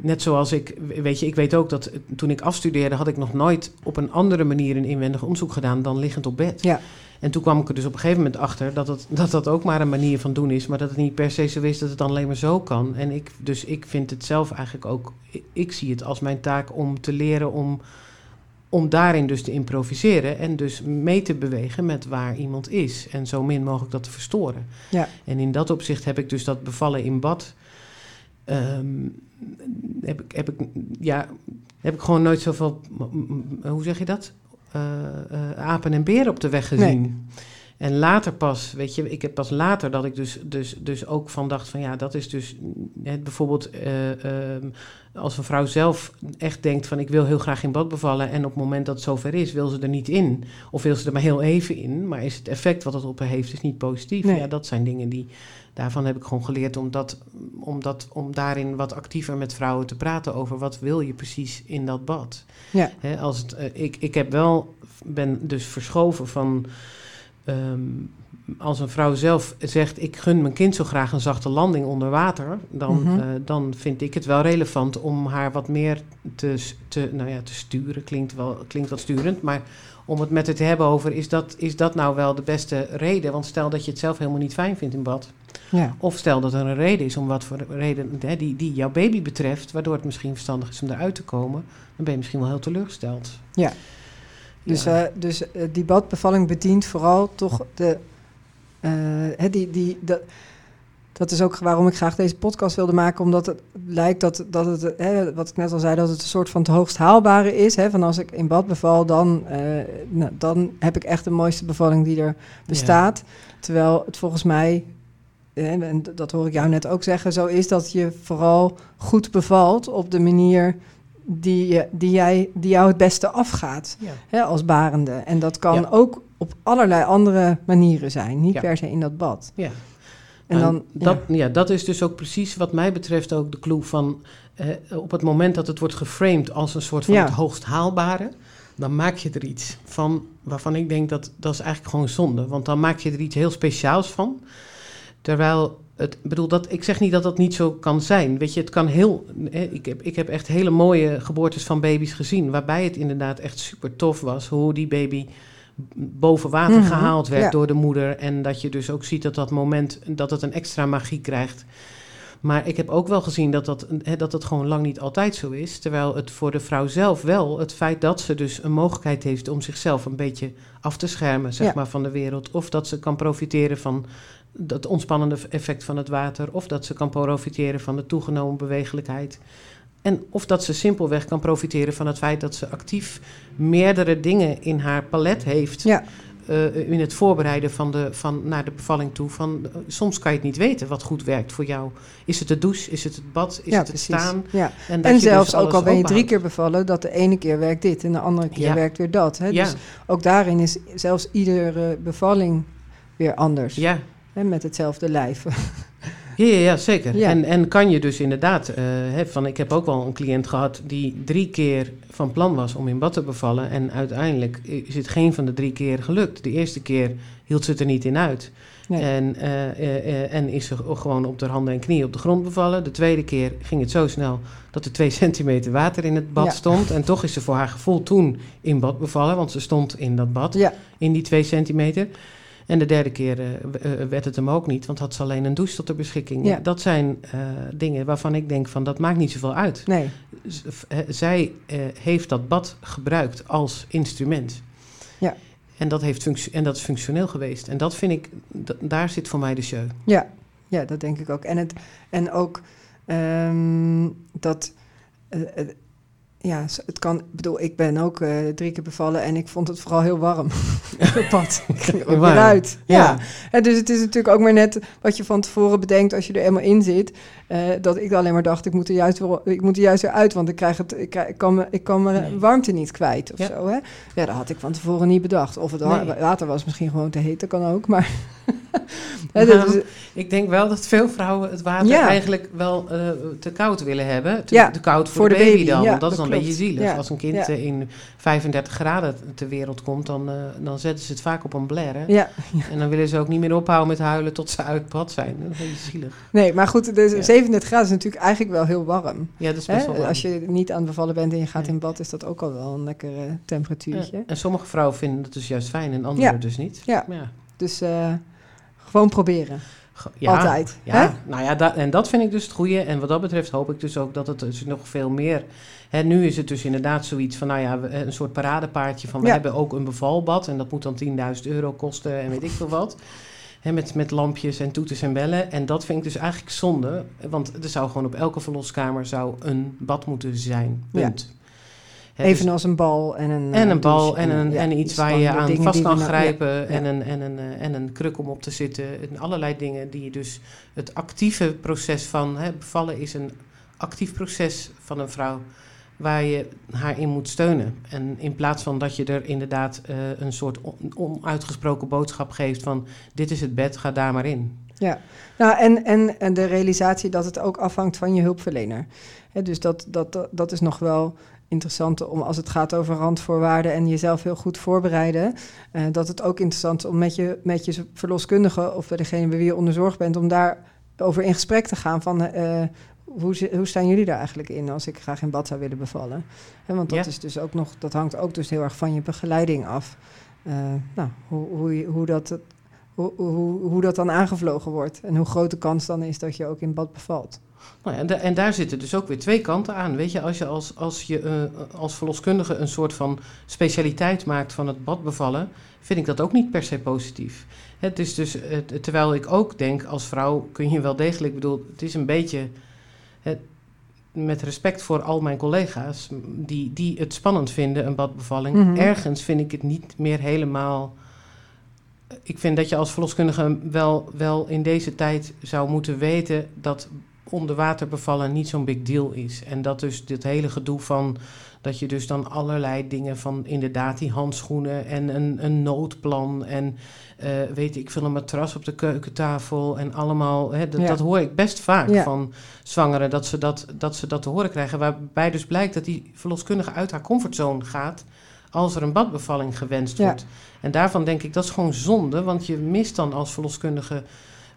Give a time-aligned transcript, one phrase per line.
[0.02, 3.34] net zoals ik, weet je, ik weet ook dat toen ik afstudeerde, had ik nog
[3.34, 6.64] nooit op een andere manier een inwendig onderzoek gedaan dan liggend op bed.
[6.64, 6.80] Ja.
[7.24, 9.48] En toen kwam ik er dus op een gegeven moment achter dat, het, dat dat
[9.48, 11.80] ook maar een manier van doen is, maar dat het niet per se zo is
[11.80, 12.96] dat het dan alleen maar zo kan.
[12.96, 16.40] En ik, dus ik vind het zelf eigenlijk ook, ik, ik zie het als mijn
[16.40, 17.82] taak om te leren om,
[18.70, 23.28] om daarin dus te improviseren en dus mee te bewegen met waar iemand is en
[23.28, 24.66] zo min mogelijk dat te verstoren.
[24.90, 25.08] Ja.
[25.24, 27.54] En in dat opzicht heb ik dus dat bevallen in bad.
[28.44, 29.08] ehm,
[30.02, 30.68] heb, ik, heb, ik,
[31.00, 31.28] ja,
[31.80, 32.82] heb ik gewoon nooit zoveel.
[33.62, 34.34] Hoe zeg je dat?
[34.74, 34.82] Eh,
[35.30, 37.28] eh, apen en beren op de weg gezien.
[37.78, 41.30] En later pas, weet je, ik heb pas later dat ik dus, dus, dus ook
[41.30, 42.56] van dacht van ja, dat is dus
[43.04, 44.70] het bijvoorbeeld eh, ehm,
[45.14, 48.46] als een vrouw zelf echt denkt van ik wil heel graag in bad bevallen en
[48.46, 50.44] op het moment dat het zover is, wil ze er niet in.
[50.72, 53.20] Of wil ze er maar heel even in, maar is het effect wat het op
[53.20, 54.26] haar heeft is niet positief.
[54.26, 54.40] Nee.
[54.40, 55.28] Ja, dat zijn dingen die,
[55.74, 57.18] daarvan heb ik gewoon geleerd om, dat,
[57.60, 61.64] om, dat, om daarin wat actiever met vrouwen te praten over wat wil je precies
[61.66, 62.44] in dat bad.
[62.72, 62.92] Ja.
[63.00, 66.66] Hè, als het, eh, ik, ik heb wel, ben dus verschoven van.
[67.44, 67.80] Ehm,
[68.58, 72.10] als een vrouw zelf zegt: Ik gun mijn kind zo graag een zachte landing onder
[72.10, 72.58] water.
[72.70, 73.20] dan, Mhm.
[73.20, 76.02] eh, dan vind ik het wel relevant om haar wat meer
[76.36, 78.04] te, te, nou ja, te sturen.
[78.04, 79.62] Klinkt, wel, klinkt wat sturend, maar
[80.06, 82.88] om het met haar te hebben over: is dat, is dat nou wel de beste
[82.92, 83.32] reden?
[83.32, 85.30] Want stel dat je het zelf helemaal niet fijn vindt in bad.
[85.72, 85.96] Ja.
[86.00, 88.90] Of stel dat er een reden is om wat voor reden hè, die, die jouw
[88.92, 91.64] baby betreft, waardoor het misschien verstandig is om eruit te komen,
[91.96, 93.30] dan ben je misschien wel heel teleurgesteld.
[93.54, 93.72] Ja.
[94.64, 95.04] Dus, Ja.
[95.06, 97.98] eh, dus eh, die badbevalling bedient vooral toch de.
[98.80, 98.92] eh,
[99.38, 100.20] hè, die, die, dat,
[101.12, 103.24] dat is ook waarom ik graag deze podcast wilde maken.
[103.24, 106.28] Omdat het lijkt dat, dat het, hè, wat ik net al zei, dat het een
[106.28, 107.76] soort van het hoogst haalbare is.
[107.76, 109.60] Hè, van als ik in bad beval, dan, eh,
[110.10, 113.24] nou, dan heb ik echt de mooiste bevalling die er bestaat.
[113.60, 114.84] Terwijl het volgens mij,
[115.54, 119.32] hè, en dat hoor ik jou net ook zeggen, zo is dat je vooral goed
[119.32, 120.76] bevalt op de manier
[121.24, 124.12] die, die, jij, die jou het beste afgaat Ja.
[124.30, 125.12] hè, als barende.
[125.12, 125.88] En dat kan Ja.
[125.92, 128.60] ook op allerlei andere manieren zijn, niet Ja.
[128.60, 129.52] per se in dat bad.
[129.56, 129.70] Ja.
[130.48, 131.48] En dan, En dat, ja.
[131.50, 134.22] dat is dus ook precies wat mij betreft ook de clue van...
[134.54, 138.32] eh, op het moment dat het wordt geframed als een soort van het hoogst haalbare...
[138.76, 142.48] dan maak je er iets van waarvan ik denk dat dat is eigenlijk gewoon zonde.
[142.48, 144.40] Want dan maak je er iets heel speciaals van.
[145.22, 148.38] Terwijl, het, bedoel, dat, ik zeg niet dat dat niet zo kan zijn.
[148.38, 149.26] Weet je, het kan heel...
[149.52, 152.50] eh, ik, heb, ik heb echt hele mooie geboortes van baby's gezien...
[152.52, 155.26] waarbij het inderdaad echt super tof was hoe die baby
[155.96, 157.50] boven water Mhm, gehaald werd ja.
[157.50, 158.18] door de moeder.
[158.18, 161.66] En dat je dus ook ziet dat dat moment, dat het een extra magie krijgt.
[162.40, 165.36] Maar ik heb ook wel gezien dat dat, hè, dat het gewoon lang niet altijd
[165.36, 165.80] zo is.
[165.80, 169.48] Terwijl het voor de vrouw zelf wel, het feit dat ze dus een mogelijkheid heeft
[169.48, 170.52] om zichzelf een beetje
[170.82, 171.74] af te schermen, zeg Ja.
[171.76, 172.52] maar, van de wereld.
[172.52, 174.06] Of dat ze kan profiteren van
[174.58, 176.48] dat ontspannende effect van het water.
[176.52, 179.40] Of dat ze kan profiteren van de toegenomen bewegelijkheid.
[180.02, 183.20] En of dat ze simpelweg kan profiteren van het feit dat ze actief
[183.56, 185.82] meerdere dingen in haar palet heeft.
[185.82, 186.04] Ja.
[186.48, 189.30] eh, in het voorbereiden van de, van, naar de bevalling toe.
[189.30, 191.90] Van, eh, soms kan je het niet weten wat goed werkt voor jou.
[192.26, 192.92] Is het de douche?
[192.92, 193.62] Is het het bad?
[193.64, 194.06] Is ja, het het precies.
[194.06, 194.46] staan?
[194.52, 194.72] Ja.
[194.88, 197.38] En, En je zelfs dus ook al ben je drie keer bevallen, dat de ene
[197.38, 198.74] keer werkt dit en de andere keer Ja.
[198.74, 199.38] werkt weer dat.
[199.38, 199.52] Hè?
[199.52, 199.74] Dus
[200.06, 202.64] ook daarin is zelfs iedere bevalling
[203.16, 203.76] weer anders.
[203.76, 204.00] ja.
[204.34, 204.44] Hè?
[204.44, 205.46] Met hetzelfde lijf.
[206.36, 207.16] Ja, ja, ja, zeker.
[207.18, 207.30] Ja.
[207.30, 210.48] En, en kan je dus inderdaad, eh, hè, van, ik heb ook wel een cliënt
[210.48, 213.70] gehad die drie keer van plan was om in bad te bevallen.
[213.70, 216.44] En uiteindelijk is het geen van de drie keer gelukt.
[216.44, 217.12] De eerste keer
[217.46, 218.52] hield ze het er niet in uit.
[218.88, 219.02] Nee.
[219.02, 222.44] En, eh, eh, en is ze gewoon op de handen en knieën op de grond
[222.44, 222.84] bevallen.
[222.84, 224.40] De tweede keer ging het zo snel
[224.72, 226.52] dat er twee centimeter water in het bad Ja.
[226.52, 226.92] stond.
[226.92, 230.16] En toch is ze voor haar gevoel toen in bad bevallen, want ze stond in
[230.16, 230.58] dat bad
[230.98, 232.08] in die twee centimeter.
[232.66, 233.54] En de derde keer eh,
[234.02, 236.46] eh, werd het hem ook niet, want had ze alleen een douche tot de beschikking.
[236.46, 236.60] Ja.
[236.60, 237.40] Dat zijn eh,
[237.74, 239.84] dingen waarvan ik denk van dat maakt niet zoveel uit.
[239.88, 240.10] nee.
[240.48, 240.64] Z-
[241.08, 241.52] zij
[242.00, 244.62] heeft dat bad gebruikt als instrument.
[245.18, 245.36] Ja.
[245.78, 247.68] En dat, heeft en dat is functioneel geweest.
[247.68, 248.30] En dat vind ik,
[248.80, 249.84] daar zit voor mij de show.
[250.06, 250.30] Ja,
[250.68, 251.44] ja, dat denk ik ook.
[251.44, 251.74] En, het,
[252.10, 252.62] en ook
[253.06, 254.74] ehm, dat.
[256.46, 257.18] Ja, het kan.
[257.18, 260.18] Ik bedoel, ik ben ook eh, drie keer bevallen en ik vond het vooral heel
[260.18, 260.48] warm.
[260.98, 261.64] Het.
[261.68, 262.34] Ik ging er ook Warm.
[262.34, 262.78] weer uit.
[262.86, 262.98] Ja.
[262.98, 263.18] Ja.
[263.52, 266.34] En dus het is natuurlijk ook maar net wat je van tevoren bedenkt als je
[266.34, 267.12] er eenmaal in zit.
[267.48, 270.02] eh, dat ik alleen maar dacht, ik moet er juist weer, ik moet er juist
[270.02, 272.40] weer uit, want ik, krijg het, ik, kan, me, ik kan mijn Nee.
[272.40, 273.48] warmte niet kwijt of Ja.
[273.48, 273.68] zo.
[273.68, 273.78] Hè?
[274.16, 275.58] Ja, dat had ik van tevoren niet bedacht.
[275.58, 276.14] Of het Nee.
[276.20, 277.88] water was misschien gewoon te heet, dat kan ook.
[277.88, 278.10] Maar
[279.34, 279.82] Nou, dus-
[280.14, 282.08] Ik denk wel dat veel vrouwen het water Ja.
[282.08, 283.00] eigenlijk wel eh,
[283.40, 284.46] te koud willen hebben.
[284.46, 285.86] Te, Ja, te koud voor, voor de baby, baby, dan.
[285.86, 286.98] want dat is dan een beetje zielig.
[286.98, 291.12] Als een kind eh, in 35 graden ter wereld komt, dan, eh, dan zetten ze
[291.12, 291.68] het vaak op een
[292.08, 292.30] ja,
[292.72, 295.36] En dan willen ze ook niet meer ophouden met huilen tot ze uit bad zijn.
[295.40, 296.14] Dat is een beetje zielig.
[296.32, 297.22] nee, maar goed, Ja.
[297.22, 299.30] 37 graden is natuurlijk eigenlijk wel heel warm.
[299.38, 300.08] Ja, dat is best wel warm.
[300.08, 302.54] Als je niet aan bevallen bent en je gaat in bad, is dat ook al
[302.54, 304.24] wel een lekkere temperatuurtje.
[304.28, 306.82] En sommige vrouwen vinden dat dus juist fijn en anderen dus niet.
[306.86, 307.06] Ja.
[307.10, 307.32] ja.
[307.56, 307.82] Dus
[308.94, 309.60] gewoon proberen.
[310.18, 310.78] Ja, Altijd.
[310.84, 311.10] Ja, Hè?
[311.26, 312.80] nou ja, en dat vind ik dus het goede.
[312.80, 315.44] En wat dat betreft hoop ik dus ook dat het dus nog veel meer...
[315.90, 319.22] Hè, nu is het dus inderdaad zoiets van, nou ja, een soort paradepaardje van...
[319.22, 319.34] we Ja.
[319.34, 322.68] hebben ook een bevalbad en dat moet dan 10.000 euro kosten en weet ik veel
[322.68, 322.96] wat.
[323.62, 325.52] Hè, met, met lampjes en toeters en bellen.
[325.52, 327.04] En dat vind ik dus eigenlijk zonde.
[327.30, 330.84] Want er zou gewoon op elke verloskamer zou een bad moeten zijn.
[330.92, 331.02] Ja.
[331.02, 331.16] Punt.
[331.18, 331.32] Dus-
[332.16, 335.18] Evenals een bal en een en eh, een bal douche en, een, en iets waar
[335.18, 336.68] je aan vast kan grijpen.
[336.68, 338.86] En, een, en, een, eh, en een kruk om op te zitten.
[339.10, 340.40] En allerlei dingen die je dus...
[340.74, 343.32] Het actieve proces van hè, bevallen is een
[343.78, 345.42] actief proces van een vrouw...
[345.98, 347.76] waar je haar in moet steunen.
[347.90, 352.64] En in plaats van dat je er inderdaad eh, een soort on- onuitgesproken boodschap geeft
[352.64, 352.88] van...
[353.14, 354.58] dit is het bed, ga daar maar in.
[354.78, 355.02] Ja,
[355.38, 358.86] nou, en, en, en de realisatie dat het ook afhangt van je hulpverlener.
[359.44, 361.16] Dus dat, dat, dat, dat is nog wel
[361.54, 365.34] interessant om als het gaat over randvoorwaarden en jezelf heel goed voorbereiden.
[365.72, 369.28] eh, dat het ook interessant is om met je, met je verloskundige of bij degene
[369.28, 370.64] bij wie je onder zorg bent, om daar
[370.98, 372.62] over in gesprek te gaan van eh,
[373.04, 376.26] hoe, hoe staan jullie daar eigenlijk in als ik graag in bad zou willen bevallen.
[376.66, 377.06] Hè, want dat Ja.
[377.06, 379.98] is dus ook nog, dat hangt ook dus heel erg van je begeleiding af.
[380.44, 380.54] Eh,
[380.96, 382.38] nou, hoe, hoe, hoe dat
[382.94, 385.00] hoe, hoe, hoe dat dan aangevlogen wordt.
[385.02, 387.40] En hoe groot de kans dan is dat je ook in bad bevalt.
[387.84, 389.96] Nou ja, en, da- en daar zitten dus ook weer twee kanten aan.
[389.96, 394.54] Weet je, als je als, als, je, eh, als verloskundige een soort van specialiteit maakt
[394.54, 395.50] van het badbevallen,
[395.80, 397.46] vind ik dat ook niet per se positief.
[397.80, 398.38] Het is dus,
[398.82, 402.06] terwijl ik ook denk, als vrouw kun je wel degelijk, ik bedoel, het is een
[402.06, 402.48] beetje,
[403.22, 403.40] het,
[404.12, 408.56] met respect voor al mijn collega's, die, die het spannend vinden, een badbevalling.
[408.56, 408.76] Mhm.
[408.76, 410.94] Ergens vind ik het niet meer helemaal.
[412.24, 416.88] Ik vind dat je als verloskundige wel, wel in deze tijd zou moeten weten dat
[417.34, 419.44] onder water bevallen niet zo'n big deal is.
[419.44, 421.18] En dat dus dit hele gedoe van
[421.62, 426.78] dat je dus dan allerlei dingen van inderdaad die handschoenen en een, een noodplan en
[427.18, 430.88] eh, weet ik veel, een matras op de keukentafel en allemaal, hè, dat, Ja.
[430.88, 432.04] dat hoor ik best vaak Ja.
[432.04, 434.80] van zwangeren, dat ze dat, dat ze dat te horen krijgen.
[434.80, 438.04] Waarbij dus blijkt dat die verloskundige uit haar comfortzone gaat
[438.50, 440.04] als er een badbevalling gewenst Ja.
[440.06, 440.26] wordt.
[440.62, 444.04] En daarvan denk ik, dat is gewoon zonde, want je mist dan als verloskundige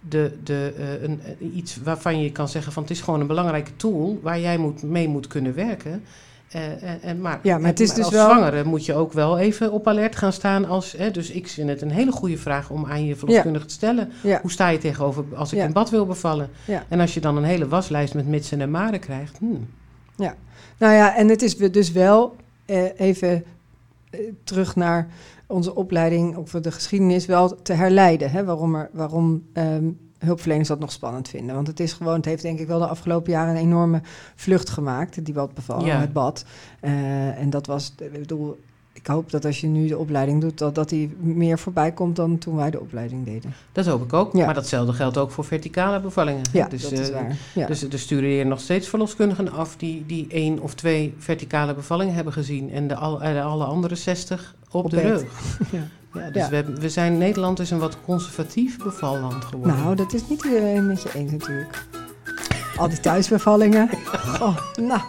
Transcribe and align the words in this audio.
de, 0.09 0.33
de, 0.45 0.73
eh, 0.79 1.03
een, 1.03 1.21
eh, 1.41 1.57
iets 1.57 1.77
waarvan 1.85 2.21
je 2.23 2.33
kan 2.33 2.49
zeggen 2.49 2.73
van 2.73 2.83
het 2.83 2.93
is 2.93 3.01
gewoon 3.01 3.21
een 3.21 3.27
belangrijke 3.27 3.77
tool 3.77 4.19
waar 4.23 4.41
jij 4.41 4.59
moet, 4.59 4.83
mee 4.83 5.09
moet 5.09 5.27
kunnen 5.27 5.55
werken. 5.55 6.03
Eh, 6.51 6.83
en, 6.83 7.03
en, 7.03 7.21
maar 7.21 7.41
Ja, 7.43 7.59
maar 7.59 7.67
het 7.71 7.81
is 7.81 7.87
maar 7.89 7.97
dus 7.97 8.05
als 8.05 8.15
wel- 8.15 8.25
zwangere 8.31 8.65
moet 8.65 8.85
je 8.85 8.95
ook 8.95 9.13
wel 9.13 9.39
even 9.39 9.73
op 9.73 9.89
alert 9.89 10.17
gaan 10.17 10.33
staan. 10.33 10.67
Als, 10.67 10.93
hè, 10.93 11.11
dus 11.11 11.31
ik 11.31 11.49
vind 11.49 11.69
het 11.69 11.83
een 11.83 11.91
hele 11.91 12.13
goede 12.13 12.39
vraag 12.39 12.71
om 12.71 12.87
aan 12.87 13.05
je 13.05 13.17
verloskundige 13.17 13.67
te 13.67 13.75
stellen. 13.75 14.11
Ja, 14.23 14.39
Hoe 14.43 14.51
sta 14.51 14.69
je 14.69 14.79
tegenover 14.79 15.25
als 15.35 15.53
ik 15.53 15.59
Ja. 15.59 15.65
in 15.65 15.73
bad 15.73 15.91
wil 15.91 16.07
bevallen? 16.07 16.51
Ja. 16.65 16.85
En 16.89 17.01
als 17.01 17.15
je 17.15 17.21
dan 17.21 17.37
een 17.37 17.45
hele 17.45 17.69
waslijst 17.69 18.15
met 18.15 18.27
mitsen 18.27 18.61
en 18.61 18.71
maren 18.71 19.01
krijgt. 19.01 19.39
hmm, 19.39 19.67
nou 20.79 20.95
ja, 20.95 21.17
en 21.17 21.29
het 21.29 21.43
is 21.43 21.57
dus 21.57 21.93
wel 21.93 22.37
eh, 22.65 23.01
even 23.01 23.45
terug 24.45 24.77
naar 24.77 25.09
onze 25.47 25.75
opleiding 25.75 26.37
of 26.37 26.51
de 26.51 26.73
geschiedenis 26.73 27.27
wel 27.27 27.63
te 27.63 27.73
herleiden. 27.73 28.31
Hè, 28.31 28.45
waarom 28.45 28.75
er, 28.75 28.91
waarom 28.93 29.47
ehm, 29.53 29.91
hulpverleners 30.19 30.69
dat 30.69 30.79
nog 30.79 30.93
spannend 30.93 31.29
vinden. 31.29 31.55
Want 31.55 31.67
het 31.67 31.81
is 31.81 31.93
gewoon, 31.93 32.15
het 32.17 32.25
heeft 32.25 32.43
denk 32.43 32.59
ik 32.59 32.67
wel 32.67 32.79
de 32.79 32.87
afgelopen 32.87 33.33
jaren 33.33 33.55
een 33.55 33.61
enorme 33.61 34.01
vlucht 34.35 34.69
gemaakt, 34.69 35.25
die 35.25 35.35
badbevalling, 35.35 35.87
Ja. 35.89 36.01
het 36.01 36.13
bad. 36.13 36.45
Eh, 36.81 37.39
en 37.41 37.51
dat 37.51 37.67
was, 37.67 37.95
ik 37.99 38.13
bedoel, 38.13 38.59
ik 38.97 39.07
hoop 39.07 39.31
dat 39.31 39.45
als 39.45 39.61
je 39.61 39.67
nu 39.67 39.87
de 39.87 39.99
opleiding 39.99 40.41
doet, 40.41 40.59
dat, 40.59 40.75
dat 40.75 40.89
die 40.89 41.17
meer 41.19 41.59
voorbij 41.59 41.93
komt 41.93 42.17
dan 42.17 42.39
toen 42.39 42.57
wij 42.57 42.71
de 42.71 42.81
opleiding 42.81 43.25
deden. 43.25 43.55
dat 43.73 43.87
hoop 43.87 44.03
ik 44.03 44.13
ook. 44.13 44.33
Ja. 44.33 44.45
Maar 44.45 44.55
datzelfde 44.55 44.93
geldt 44.93 45.19
ook 45.19 45.31
voor 45.31 45.45
verticale 45.45 46.01
bevallingen. 46.01 46.43
Ja, 46.53 46.69
dus, 46.69 46.83
dat 46.83 46.93
is 46.93 47.09
eh, 47.11 47.15
waar. 47.15 47.37
Ja. 47.55 47.67
Dus 47.67 47.83
er 47.83 47.99
sturen 47.99 48.29
hier 48.29 48.47
nog 48.47 48.61
steeds 48.61 48.89
verloskundigen 48.89 49.53
af 49.53 49.77
die, 49.77 50.05
die 50.07 50.27
één 50.29 50.61
of 50.61 50.75
twee 50.75 51.15
verticale 51.19 51.75
bevallingen 51.75 52.15
hebben 52.15 52.33
gezien. 52.33 52.71
En 52.71 52.89
de, 52.89 52.95
al, 52.95 53.19
de 53.19 53.43
alle 53.43 53.65
andere 53.65 53.95
60 53.95 54.55
op, 54.71 54.85
Op 54.85 54.91
de 54.91 54.97
bed. 54.97 55.05
rug. 55.05 55.59
Ja. 55.73 55.89
Ja, 56.21 56.31
dus. 56.31 56.49
We, 56.49 56.65
we 56.81 56.89
zijn, 56.89 57.19
Nederland 57.19 57.59
is 57.61 57.71
een 57.71 57.79
wat 57.79 57.97
conservatief 58.05 58.79
bevalland 58.79 59.45
geworden. 59.45 59.77
Nou, 59.77 59.97
dat 59.97 60.13
is 60.15 60.29
niet 60.29 60.45
iedereen 60.45 60.87
met 60.87 61.03
je 61.03 61.09
eens 61.15 61.33
natuurlijk. 61.33 61.87
Al 62.77 62.89
die 62.89 63.01
thuisbevallingen. 63.01 63.89
Oh, 64.41 64.57
nou. 64.81 65.01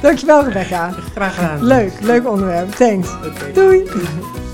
Dankjewel 0.00 0.44
Rebecca. 0.44 0.94
Graag 1.14 1.34
gedaan. 1.34 1.64
Leuk, 1.64 1.92
leuk 2.00 2.28
onderwerp. 2.28 2.74
Thanks. 2.74 3.08
Doei. 3.54 3.82